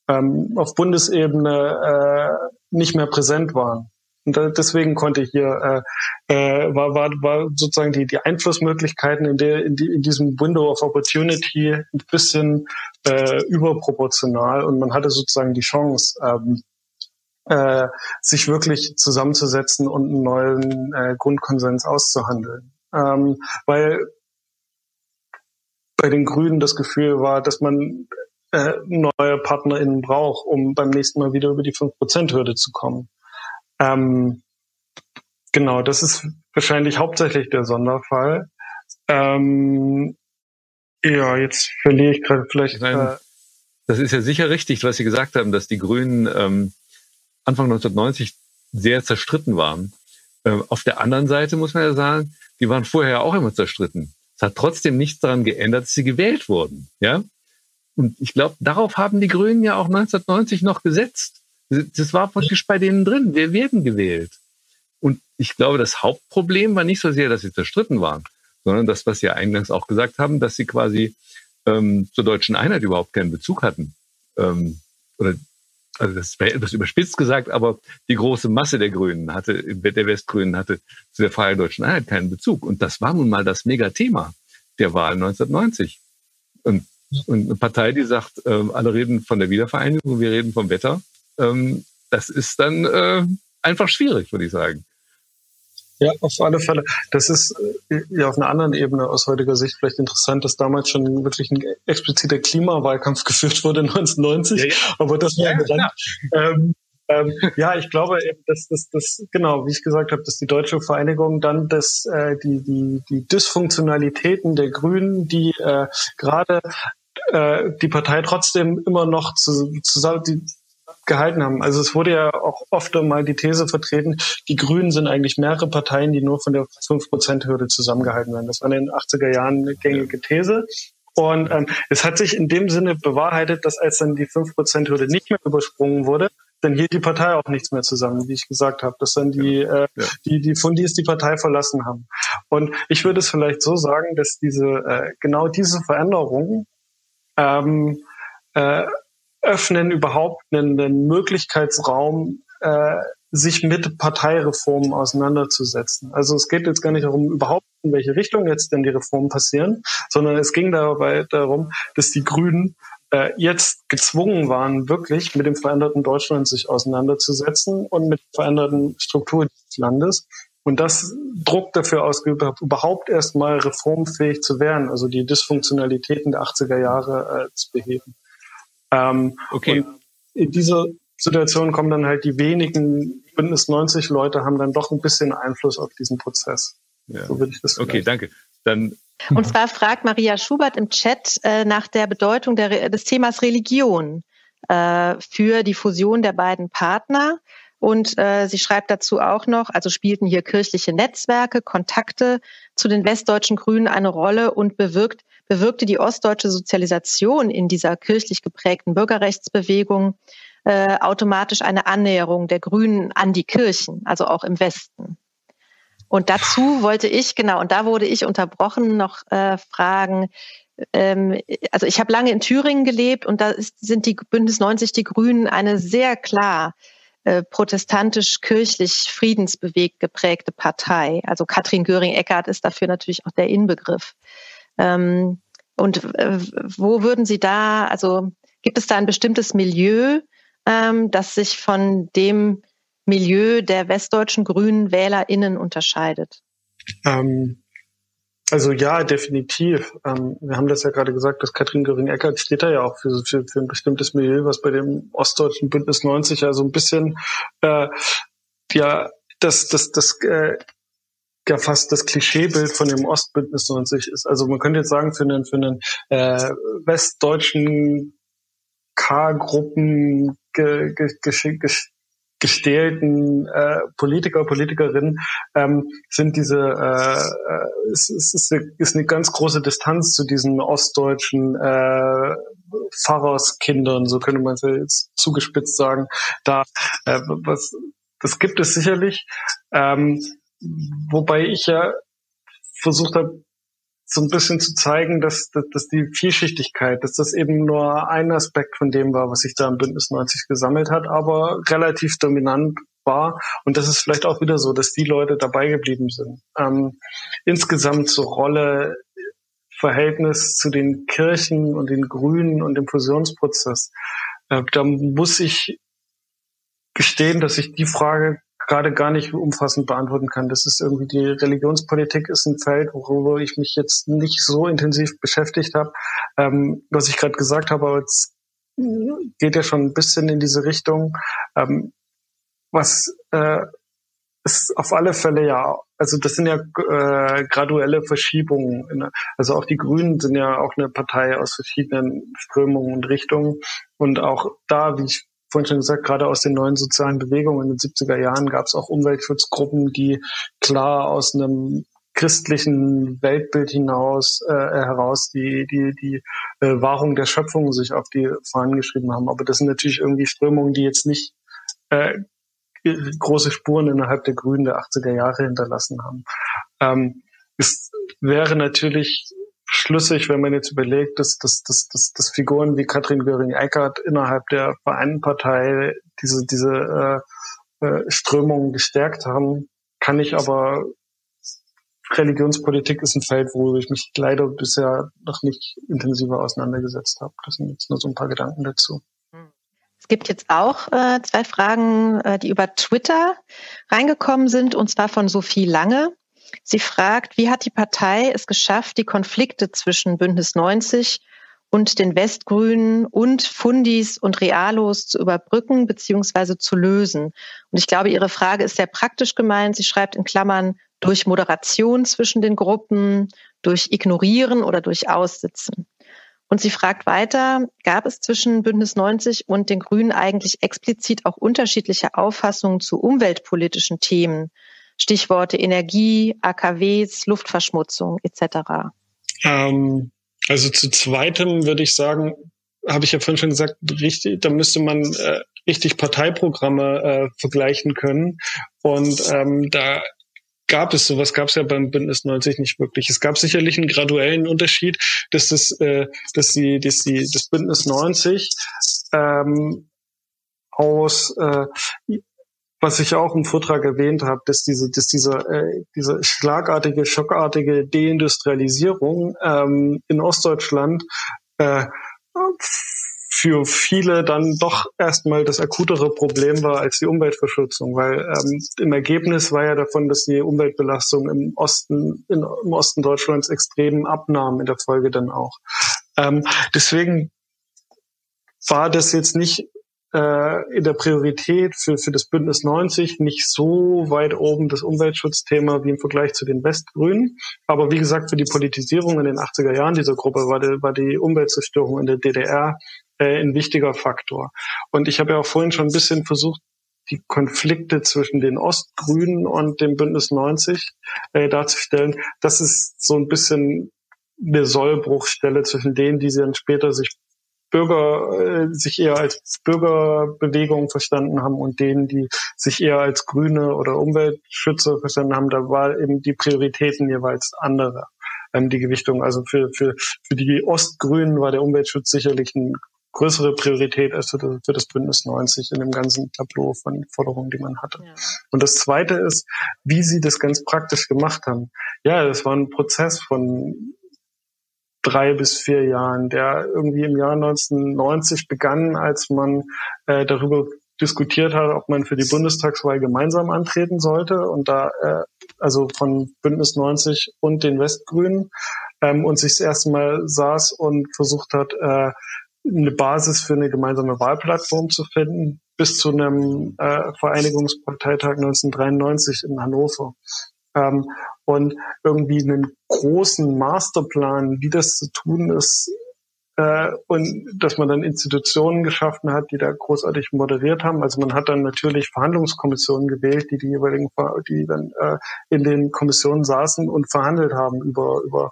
[0.09, 3.91] ähm, auf Bundesebene äh, nicht mehr präsent waren.
[4.25, 5.83] Und deswegen konnte hier
[6.29, 10.39] äh, äh, war, war, war sozusagen die, die Einflussmöglichkeiten in, der, in, die, in diesem
[10.39, 12.67] Window of Opportunity ein bisschen
[13.07, 16.63] äh, überproportional und man hatte sozusagen die Chance, ähm,
[17.49, 17.89] äh,
[18.21, 22.73] sich wirklich zusammenzusetzen und einen neuen äh, Grundkonsens auszuhandeln.
[22.95, 24.07] Ähm, weil
[25.97, 28.09] bei den Grünen das Gefühl war, dass man
[28.53, 33.09] äh, neue PartnerInnen braucht, um beim nächsten Mal wieder über die 5%-Hürde zu kommen.
[33.79, 34.43] Ähm,
[35.53, 38.49] genau, das ist wahrscheinlich hauptsächlich der Sonderfall.
[39.09, 40.17] Ähm,
[41.05, 42.81] ja, jetzt verliere ich gerade vielleicht.
[42.81, 43.17] Meine, äh,
[43.87, 46.73] das ist ja sicher richtig, was Sie gesagt haben, dass die Grünen ähm,
[47.49, 48.35] Anfang 1990
[48.73, 49.93] sehr zerstritten waren.
[50.45, 54.13] Ähm, auf der anderen Seite muss man ja sagen, die waren vorher auch immer zerstritten.
[54.37, 56.89] Es hat trotzdem nichts daran geändert, dass sie gewählt wurden.
[57.01, 57.25] Ja?
[57.97, 61.43] Und ich glaube, darauf haben die Grünen ja auch 1990 noch gesetzt.
[61.71, 63.35] Das war praktisch bei denen drin.
[63.35, 64.33] Wir werden gewählt.
[65.01, 68.25] Und ich glaube, das Hauptproblem war nicht so sehr, dass sie zerstritten waren,
[68.65, 71.15] sondern das, was Sie eingangs auch gesagt haben, dass sie quasi
[71.67, 73.95] ähm, zur deutschen Einheit überhaupt keinen Bezug hatten.
[74.37, 74.81] Ähm,
[75.19, 75.35] oder
[75.99, 77.79] also das wäre etwas überspitzt gesagt, aber
[78.09, 80.81] die große Masse der Grünen hatte, der Westgrünen hatte
[81.13, 82.65] zu der Freien Deutschen Einheit keinen Bezug.
[82.65, 84.33] Und das war nun mal das Megathema
[84.79, 86.01] der Wahl 1990.
[86.63, 86.87] Und,
[87.27, 91.03] und eine Partei, die sagt, äh, alle reden von der Wiedervereinigung, wir reden vom Wetter,
[91.39, 93.25] ähm, das ist dann äh,
[93.63, 94.85] einfach schwierig, würde ich sagen.
[96.01, 96.85] Ja, auf alle Fälle.
[97.11, 97.55] Das ist
[97.91, 101.51] äh, ja auf einer anderen Ebene aus heutiger Sicht vielleicht interessant, dass damals schon wirklich
[101.51, 104.61] ein expliziter Klimawahlkampf geführt wurde 1990.
[104.61, 104.75] Ja, ja.
[104.99, 105.91] Aber das war ja, ja,
[106.33, 106.75] ähm,
[107.09, 110.47] ähm, ja, ich glaube eben, dass das, das, genau, wie ich gesagt habe, dass die
[110.47, 115.87] deutsche Vereinigung dann das, äh, die, die, die Dysfunktionalitäten der Grünen, die äh,
[116.19, 116.61] gerade
[117.33, 120.43] äh, die Partei trotzdem immer noch zu, zusammen, die
[121.09, 121.63] gehalten haben.
[121.63, 124.17] Also es wurde ja auch oft mal die These vertreten,
[124.49, 128.47] die Grünen sind eigentlich mehrere Parteien, die nur von der 5%-Hürde zusammengehalten werden.
[128.47, 130.67] Das war in den 80er Jahren eine gängige These.
[131.17, 135.31] Und ähm, es hat sich in dem Sinne bewahrheitet, dass als dann die 5%-Hürde nicht
[135.31, 136.29] mehr übersprungen wurde,
[136.61, 139.63] dann hielt die Partei auch nichts mehr zusammen, wie ich gesagt habe, dass dann die,
[139.63, 140.05] äh, ja.
[140.25, 142.07] die, die Fundis die Partei verlassen haben.
[142.49, 146.67] Und ich würde es vielleicht so sagen, dass diese äh, genau diese Veränderung
[147.37, 147.99] ähm,
[148.55, 148.87] äh,
[149.43, 152.97] öffnen überhaupt einen, einen Möglichkeitsraum, äh,
[153.31, 156.13] sich mit Parteireformen auseinanderzusetzen.
[156.15, 159.29] Also es geht jetzt gar nicht darum, überhaupt in welche Richtung jetzt denn die Reformen
[159.29, 162.75] passieren, sondern es ging dabei darum, dass die Grünen
[163.11, 169.49] äh, jetzt gezwungen waren, wirklich mit dem veränderten Deutschland sich auseinanderzusetzen und mit veränderten Strukturen
[169.49, 170.27] des Landes.
[170.63, 171.15] Und das
[171.45, 177.55] Druck dafür ausgeübt überhaupt erstmal reformfähig zu werden, also die Dysfunktionalitäten der 80er Jahre äh,
[177.55, 178.15] zu beheben.
[178.91, 179.81] Ähm, okay.
[179.81, 180.01] Und
[180.35, 180.87] in dieser
[181.17, 185.79] Situation kommen dann halt die wenigen Bündnis 90 Leute haben dann doch ein bisschen Einfluss
[185.79, 186.79] auf diesen Prozess.
[187.07, 187.27] Ja.
[187.27, 188.31] So würde ich das Okay, danke.
[188.65, 188.97] Dann
[189.31, 194.23] und zwar fragt Maria Schubert im Chat äh, nach der Bedeutung der, des Themas Religion
[194.69, 197.39] äh, für die Fusion der beiden Partner.
[197.81, 202.41] Und äh, sie schreibt dazu auch noch, also spielten hier kirchliche Netzwerke, Kontakte
[202.75, 208.43] zu den westdeutschen Grünen eine Rolle und bewirkt bewirkte die ostdeutsche Sozialisation in dieser kirchlich
[208.43, 210.19] geprägten Bürgerrechtsbewegung
[210.65, 215.17] äh, automatisch eine Annäherung der Grünen an die Kirchen, also auch im Westen.
[216.09, 220.29] Und dazu wollte ich, genau, und da wurde ich unterbrochen, noch äh, fragen,
[220.93, 221.41] ähm,
[221.71, 225.47] also ich habe lange in Thüringen gelebt und da sind die Bündnis 90, die Grünen,
[225.47, 226.75] eine sehr klar
[227.25, 231.21] äh, protestantisch-kirchlich friedensbewegt geprägte Partei.
[231.27, 234.15] Also Katrin Göring-Eckardt ist dafür natürlich auch der Inbegriff.
[234.79, 235.41] Ähm,
[235.77, 236.39] und äh,
[236.77, 240.21] wo würden Sie da, also gibt es da ein bestimmtes Milieu,
[240.67, 242.63] ähm, das sich von dem
[243.07, 246.41] Milieu der westdeutschen Grünen WählerInnen unterscheidet?
[247.07, 247.63] Ähm,
[248.51, 249.93] also ja, definitiv.
[250.05, 253.23] Ähm, wir haben das ja gerade gesagt, dass Katrin Göring-Eckardt steht da ja auch für,
[253.25, 257.19] für, für, ein bestimmtes Milieu, was bei dem ostdeutschen Bündnis 90 ja so ein bisschen
[257.61, 257.89] äh,
[258.73, 259.11] ja
[259.41, 260.57] das, das, das äh,
[261.49, 264.27] ja fast das Klischeebild von dem Ostbündnis 90 ist.
[264.27, 266.51] Also man könnte jetzt sagen, für einen, für einen äh,
[266.85, 268.19] westdeutschen
[268.95, 271.69] K-Gruppen ge, ge, ge,
[272.41, 275.19] gestählten äh, Politiker, Politikerinnen
[275.55, 280.61] ähm, sind diese äh, äh, es, ist, eine, ist eine ganz große Distanz zu diesen
[280.61, 282.35] ostdeutschen äh,
[282.95, 286.07] Pfarrerskindern, so könnte man es jetzt zugespitzt sagen.
[286.45, 286.63] Da
[287.07, 287.73] äh, was
[288.21, 289.27] das gibt es sicherlich,
[289.73, 290.21] ähm,
[291.11, 291.93] wobei ich ja
[292.81, 293.43] versucht habe,
[294.11, 298.33] so ein bisschen zu zeigen, dass, dass, dass die Vielschichtigkeit, dass das eben nur ein
[298.33, 302.79] Aspekt von dem war, was sich da im Bündnis 90 gesammelt hat, aber relativ dominant
[303.05, 303.39] war.
[303.65, 306.41] Und das ist vielleicht auch wieder so, dass die Leute dabei geblieben sind.
[306.59, 306.99] Ähm,
[307.45, 308.97] insgesamt zur Rolle,
[309.79, 313.91] Verhältnis zu den Kirchen und den Grünen und dem Fusionsprozess.
[314.49, 315.79] Äh, da muss ich
[316.95, 320.49] gestehen, dass ich die Frage gerade gar nicht umfassend beantworten kann.
[320.49, 325.19] Das ist irgendwie die Religionspolitik ist ein Feld, worüber ich mich jetzt nicht so intensiv
[325.21, 325.93] beschäftigt habe.
[326.37, 328.35] Ähm, was ich gerade gesagt habe, aber jetzt
[328.77, 331.15] geht ja schon ein bisschen in diese Richtung.
[331.57, 331.93] Ähm,
[332.71, 333.65] was äh,
[334.45, 339.11] ist auf alle Fälle ja, also das sind ja äh, graduelle Verschiebungen.
[339.39, 343.61] Also auch die Grünen sind ja auch eine Partei aus verschiedenen Strömungen und Richtungen.
[343.97, 347.77] Und auch da, wie ich vorhin schon gesagt, gerade aus den neuen sozialen Bewegungen in
[347.77, 350.21] den 70er Jahren gab es auch Umweltschutzgruppen, die
[350.61, 351.85] klar aus einem
[352.15, 356.23] christlichen Weltbild hinaus äh, heraus die die die
[356.59, 359.29] äh, Wahrung der Schöpfung sich auf die Fahnen geschrieben haben.
[359.29, 361.33] Aber das sind natürlich irgendwie Strömungen, die jetzt nicht
[361.91, 362.15] äh,
[363.21, 366.25] große Spuren innerhalb der Grünen der 80er Jahre hinterlassen haben.
[366.81, 367.23] Ähm,
[367.57, 367.91] es
[368.21, 369.31] wäre natürlich
[369.71, 374.47] schlüssig, wenn man jetzt überlegt, dass, dass, dass, dass, dass Figuren wie Katrin Göring-Eckardt innerhalb
[374.49, 377.23] der Vereintenpartei diese, diese
[377.81, 379.69] äh, äh, Strömungen gestärkt haben,
[380.01, 380.85] kann ich aber
[382.11, 387.35] Religionspolitik ist ein Feld, wo ich mich leider bisher noch nicht intensiver auseinandergesetzt habe.
[387.45, 389.03] Das sind jetzt nur so ein paar Gedanken dazu.
[390.01, 393.35] Es gibt jetzt auch äh, zwei Fragen, äh, die über Twitter
[393.91, 396.17] reingekommen sind, und zwar von Sophie Lange.
[396.63, 401.21] Sie fragt, wie hat die Partei es geschafft, die Konflikte zwischen Bündnis 90
[401.71, 406.57] und den Westgrünen und Fundis und Realos zu überbrücken bzw.
[406.57, 407.33] zu lösen.
[407.71, 409.77] Und ich glaube, Ihre Frage ist sehr praktisch gemeint.
[409.77, 413.29] Sie schreibt in Klammern durch Moderation zwischen den Gruppen,
[413.63, 415.87] durch Ignorieren oder durch Aussitzen.
[416.49, 421.37] Und sie fragt weiter, gab es zwischen Bündnis 90 und den Grünen eigentlich explizit auch
[421.37, 424.51] unterschiedliche Auffassungen zu umweltpolitischen Themen?
[424.99, 428.91] Stichworte Energie, AKWs, Luftverschmutzung etc.
[429.45, 430.11] Ähm,
[430.49, 432.35] also zu zweitem würde ich sagen,
[432.87, 437.95] habe ich ja vorhin schon gesagt, richtig, da müsste man äh, richtig Parteiprogramme äh, vergleichen
[437.95, 438.39] können.
[438.83, 440.03] Und ähm, da
[440.67, 443.09] gab es sowas, gab es ja beim Bündnis 90 nicht wirklich.
[443.11, 444.99] Es gab sicherlich einen graduellen Unterschied,
[445.31, 448.51] dass das, äh, dass die, dass die, das Bündnis 90
[449.13, 449.91] ähm,
[450.71, 451.67] aus äh,
[452.81, 457.87] was ich auch im Vortrag erwähnt habe, dass diese, dass diese, äh, diese schlagartige, schockartige
[457.87, 461.05] Deindustrialisierung ähm, in Ostdeutschland
[461.59, 461.87] äh,
[463.31, 468.93] für viele dann doch erstmal das akutere Problem war als die Umweltverschmutzung, weil ähm, im
[468.93, 474.61] Ergebnis war ja davon, dass die Umweltbelastung im Osten, in, im Osten Deutschlands extrem abnahm
[474.61, 475.59] in der Folge dann auch.
[476.17, 477.31] Ähm, deswegen
[478.67, 479.69] war das jetzt nicht
[480.15, 485.85] äh, in der Priorität für, für das Bündnis 90 nicht so weit oben das Umweltschutzthema
[485.85, 487.37] wie im Vergleich zu den Westgrünen.
[487.67, 490.93] Aber wie gesagt, für die Politisierung in den 80er Jahren dieser Gruppe war die, war
[490.93, 492.79] die Umweltzerstörung in der DDR
[493.19, 494.51] äh, ein wichtiger Faktor.
[494.91, 496.61] Und ich habe ja auch vorhin schon ein bisschen versucht,
[497.11, 500.91] die Konflikte zwischen den Ostgrünen und dem Bündnis 90
[501.33, 502.17] äh, darzustellen.
[502.41, 503.91] Das ist so ein bisschen
[504.47, 507.17] eine Sollbruchstelle zwischen denen, die sie dann später sich
[507.71, 513.75] Bürger äh, sich eher als Bürgerbewegung verstanden haben und denen, die sich eher als Grüne
[513.75, 518.05] oder Umweltschützer verstanden haben, da war eben die Prioritäten jeweils andere,
[518.53, 519.23] ähm, die Gewichtung.
[519.23, 522.73] Also für, für, für die Ostgrünen war der Umweltschutz sicherlich eine
[523.13, 527.51] größere Priorität als für das, für das Bündnis 90 in dem ganzen Tableau von Forderungen,
[527.51, 527.99] die man hatte.
[528.05, 528.15] Ja.
[528.51, 529.47] Und das Zweite ist,
[529.85, 531.71] wie sie das ganz praktisch gemacht haben.
[532.05, 533.95] Ja, das war ein Prozess von
[535.03, 539.65] drei bis vier Jahren, der irgendwie im Jahr 1990 begann, als man
[540.07, 540.67] äh, darüber
[541.01, 545.23] diskutiert hat, ob man für die Bundestagswahl gemeinsam antreten sollte und da äh,
[545.59, 548.51] also von Bündnis 90 und den Westgrünen
[549.01, 552.11] ähm, und sich das erste Mal saß und versucht hat, äh,
[552.69, 555.61] eine Basis für eine gemeinsame Wahlplattform zu finden.
[555.77, 560.15] bis zu einem äh, Vereinigungsparteitag 1993 in Hannover.
[560.75, 561.07] Ähm,
[561.49, 561.75] und
[562.05, 565.91] irgendwie einen großen Masterplan, wie das zu tun ist,
[566.57, 571.03] äh, und dass man dann Institutionen geschaffen hat, die da großartig moderiert haben.
[571.03, 574.09] Also man hat dann natürlich Verhandlungskommissionen gewählt, die die jeweiligen,
[574.47, 575.17] die dann äh,
[575.49, 578.51] in den Kommissionen saßen und verhandelt haben über über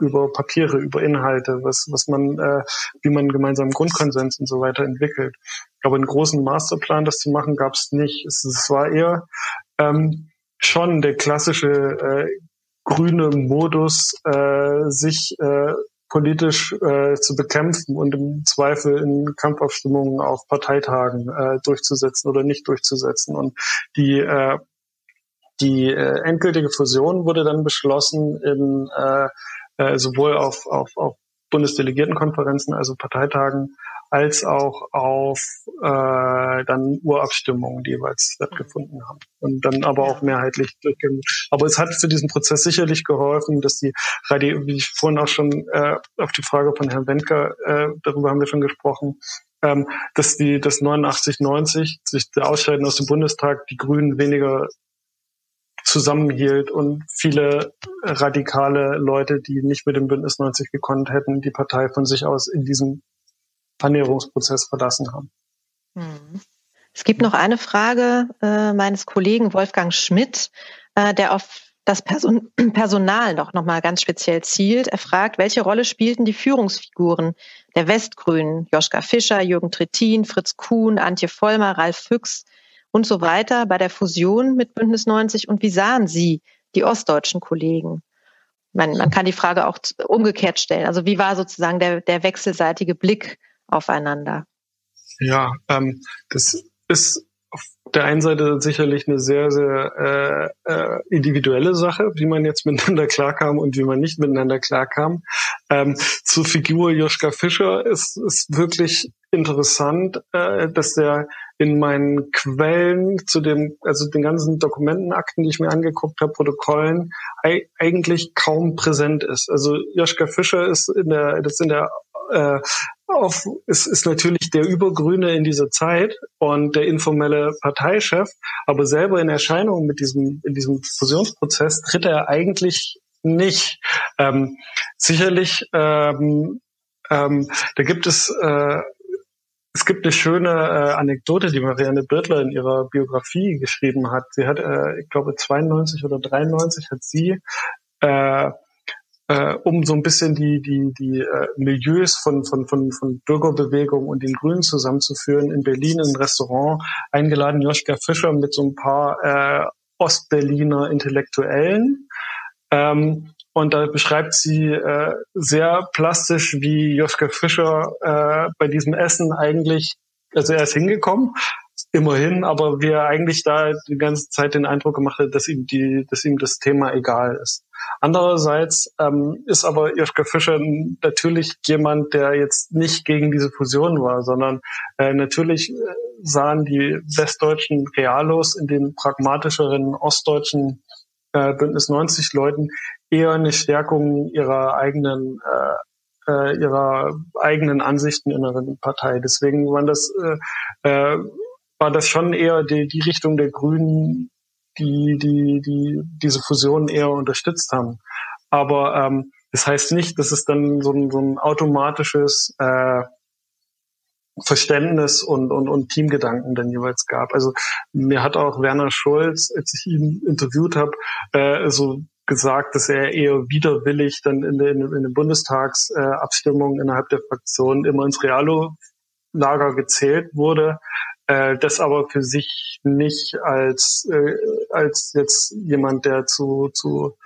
[0.00, 2.62] über Papiere, über Inhalte, was was man, äh,
[3.02, 5.34] wie man gemeinsam Grundkonsens und so weiter entwickelt.
[5.82, 8.24] Aber einen großen Masterplan, das zu machen, gab es nicht.
[8.26, 9.24] Es, war eher
[9.80, 10.27] ähm,
[10.58, 12.26] schon der klassische äh,
[12.84, 15.72] grüne Modus, äh, sich äh,
[16.08, 22.66] politisch äh, zu bekämpfen und im Zweifel in Kampfabstimmungen auf Parteitagen äh, durchzusetzen oder nicht
[22.66, 23.36] durchzusetzen.
[23.36, 23.58] Und
[23.96, 24.58] die äh,
[25.60, 29.28] die äh, endgültige Fusion wurde dann beschlossen in äh,
[29.78, 31.16] äh, sowohl auf, auf, auf
[31.50, 33.74] Bundesdelegiertenkonferenzen, also Parteitagen,
[34.10, 35.40] als auch auf
[35.82, 39.18] äh, dann Urabstimmungen, die jeweils stattgefunden haben.
[39.40, 41.20] Und dann aber auch mehrheitlich durchgehen.
[41.50, 43.92] Aber es hat für diesen Prozess sicherlich geholfen, dass die
[44.30, 48.30] Radio, wie ich vorhin auch schon äh, auf die Frage von Herrn Wendker, äh, darüber
[48.30, 49.18] haben wir schon gesprochen,
[49.62, 54.68] ähm, dass die das 89 90 sich der Ausscheiden aus dem Bundestag die Grünen weniger
[55.84, 61.88] zusammenhielt und viele radikale Leute, die nicht mit dem Bündnis 90 gekonnt hätten, die Partei
[61.88, 63.02] von sich aus in diesem
[63.82, 65.30] Annäherungsprozess verlassen haben.
[65.96, 66.40] Hm.
[66.94, 70.50] Es gibt noch eine Frage äh, meines Kollegen Wolfgang Schmidt,
[70.94, 74.88] äh, der auf das Person Personal noch, noch mal ganz speziell zielt.
[74.88, 77.34] Er fragt, welche Rolle spielten die Führungsfiguren
[77.74, 82.44] der Westgrünen, Joschka Fischer, Jürgen Trittin, Fritz Kuhn, Antje Vollmer, Ralf Füchs
[82.90, 86.42] und so weiter bei der Fusion mit Bündnis 90 und wie sahen Sie
[86.74, 88.02] die ostdeutschen Kollegen?
[88.72, 90.86] Man, man kann die Frage auch umgekehrt stellen.
[90.86, 93.38] Also wie war sozusagen der, der wechselseitige Blick
[93.68, 94.44] aufeinander?
[95.20, 97.62] Ja, ähm, das ist auf
[97.94, 103.06] der einen Seite sicherlich eine sehr, sehr äh, äh, individuelle Sache, wie man jetzt miteinander
[103.06, 105.22] klarkam und wie man nicht miteinander klarkam.
[105.70, 113.18] Ähm, zur Figur Joschka Fischer ist, ist wirklich interessant, äh, dass der in meinen Quellen
[113.26, 117.10] zu dem, also den ganzen Dokumentenakten, die ich mir angeguckt habe, Protokollen,
[117.78, 119.50] eigentlich kaum präsent ist.
[119.50, 121.90] Also Joschka Fischer ist in der, das in der
[122.30, 122.60] äh,
[123.06, 128.28] auf, ist, ist natürlich der Übergrüne in dieser Zeit und der informelle Parteichef,
[128.66, 133.78] aber selber in Erscheinung mit diesem, in diesem Fusionsprozess tritt er eigentlich nicht.
[134.18, 134.58] Ähm,
[134.96, 136.60] sicherlich, ähm,
[137.10, 138.80] ähm, da gibt es äh,
[139.74, 144.24] es gibt eine schöne äh, Anekdote, die Marianne Birtler in ihrer Biografie geschrieben hat.
[144.30, 147.38] Sie hat, äh, ich glaube, 92 oder 93 hat sie
[148.00, 148.50] äh,
[149.28, 154.08] äh, um so ein bisschen die, die, die äh, Milieus von, von, von, von Bürgerbewegung
[154.08, 158.74] und den Grünen zusammenzuführen, in Berlin in ein Restaurant eingeladen, Joschka Fischer mit so ein
[158.74, 159.66] paar äh,
[159.98, 162.08] Ostberliner Intellektuellen.
[162.70, 169.32] Ähm, und da beschreibt sie äh, sehr plastisch, wie Joschka Fischer äh, bei diesem Essen
[169.32, 169.96] eigentlich,
[170.34, 171.34] also er ist hingekommen,
[171.92, 175.66] immerhin, aber wie er eigentlich da die ganze Zeit den Eindruck gemacht hat, dass ihm
[175.66, 177.64] die, dass ihm das Thema egal ist.
[178.00, 180.58] Andererseits ähm, ist aber Joschka Fischer
[181.02, 184.60] natürlich jemand, der jetzt nicht gegen diese Fusion war, sondern
[184.98, 185.74] äh, natürlich äh,
[186.22, 190.82] sahen die westdeutschen Realos in den pragmatischeren ostdeutschen
[191.32, 192.68] äh, Bündnis 90 Leuten
[193.10, 195.74] eher eine Stärkung ihrer eigenen äh,
[196.28, 199.18] äh, ihrer eigenen Ansichten in der Partei.
[199.18, 201.18] Deswegen waren das äh, äh,
[201.78, 204.30] war das schon eher die, die Richtung der Grünen,
[204.78, 207.98] die, die, die diese Fusion eher unterstützt haben.
[208.50, 213.02] Aber ähm, das heißt nicht, dass es dann so ein, so ein automatisches äh,
[214.44, 217.32] Verständnis und, und, und Teamgedanken dann jeweils gab.
[217.34, 217.52] Also
[217.92, 220.92] mir hat auch Werner Schulz, als ich ihn interviewt habe,
[221.32, 227.08] äh, so gesagt, dass er eher widerwillig dann in, den, in den Bundestagsabstimmungen äh, innerhalb
[227.08, 230.78] der Fraktion immer ins Realo-Lager gezählt wurde,
[231.28, 234.34] äh, das aber für sich nicht als, äh,
[234.70, 237.16] als jetzt jemand, der zu, zu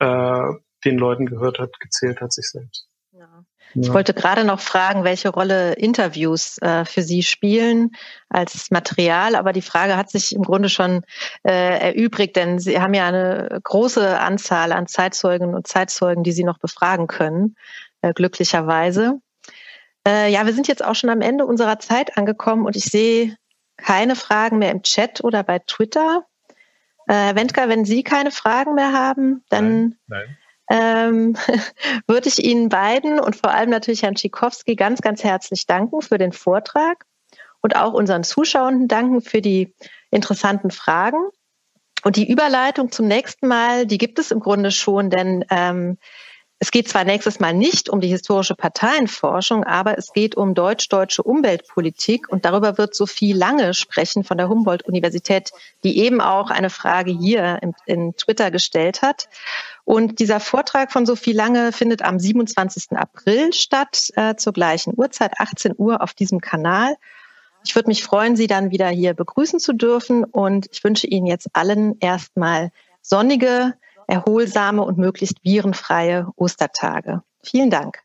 [0.00, 0.52] äh,
[0.84, 2.88] den Leuten gehört hat, gezählt hat, sich selbst.
[3.12, 3.44] Ja.
[3.74, 3.94] Ich ja.
[3.94, 7.92] wollte gerade noch fragen, welche Rolle Interviews äh, für Sie spielen
[8.28, 11.02] als Material, aber die Frage hat sich im Grunde schon
[11.44, 16.44] äh, erübrigt, denn Sie haben ja eine große Anzahl an Zeitzeugen und Zeitzeugen, die Sie
[16.44, 17.54] noch befragen können,
[18.02, 19.20] äh, glücklicherweise.
[20.06, 23.36] Äh, ja, wir sind jetzt auch schon am Ende unserer Zeit angekommen und ich sehe
[23.82, 26.24] keine Fragen mehr im Chat oder bei Twitter.
[27.06, 30.36] Äh, Herr Wendker, wenn Sie keine Fragen mehr haben, dann nein, nein.
[30.70, 31.36] Ähm,
[32.06, 36.18] würde ich Ihnen beiden und vor allem natürlich Herrn Tschikowski ganz, ganz herzlich danken für
[36.18, 37.04] den Vortrag
[37.60, 39.74] und auch unseren Zuschauenden danken für die
[40.10, 41.18] interessanten Fragen.
[42.04, 45.98] Und die Überleitung zum nächsten Mal, die gibt es im Grunde schon, denn ähm,
[46.62, 51.24] es geht zwar nächstes Mal nicht um die historische Parteienforschung, aber es geht um deutsch-deutsche
[51.24, 55.50] Umweltpolitik und darüber wird Sophie Lange sprechen von der Humboldt-Universität,
[55.82, 59.28] die eben auch eine Frage hier in, in Twitter gestellt hat.
[59.84, 62.92] Und dieser Vortrag von Sophie Lange findet am 27.
[62.92, 66.94] April statt, äh, zur gleichen Uhrzeit, 18 Uhr auf diesem Kanal.
[67.64, 71.26] Ich würde mich freuen, Sie dann wieder hier begrüßen zu dürfen und ich wünsche Ihnen
[71.26, 73.74] jetzt allen erstmal sonnige,
[74.12, 77.22] erholsame und möglichst virenfreie Ostertage.
[77.42, 77.98] Vielen Dank.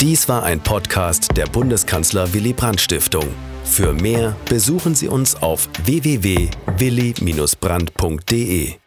[0.00, 3.26] Dies war ein Podcast der Bundeskanzler Willy Brandt Stiftung.
[3.64, 8.81] Für mehr besuchen Sie uns auf www.willy-brandt.de.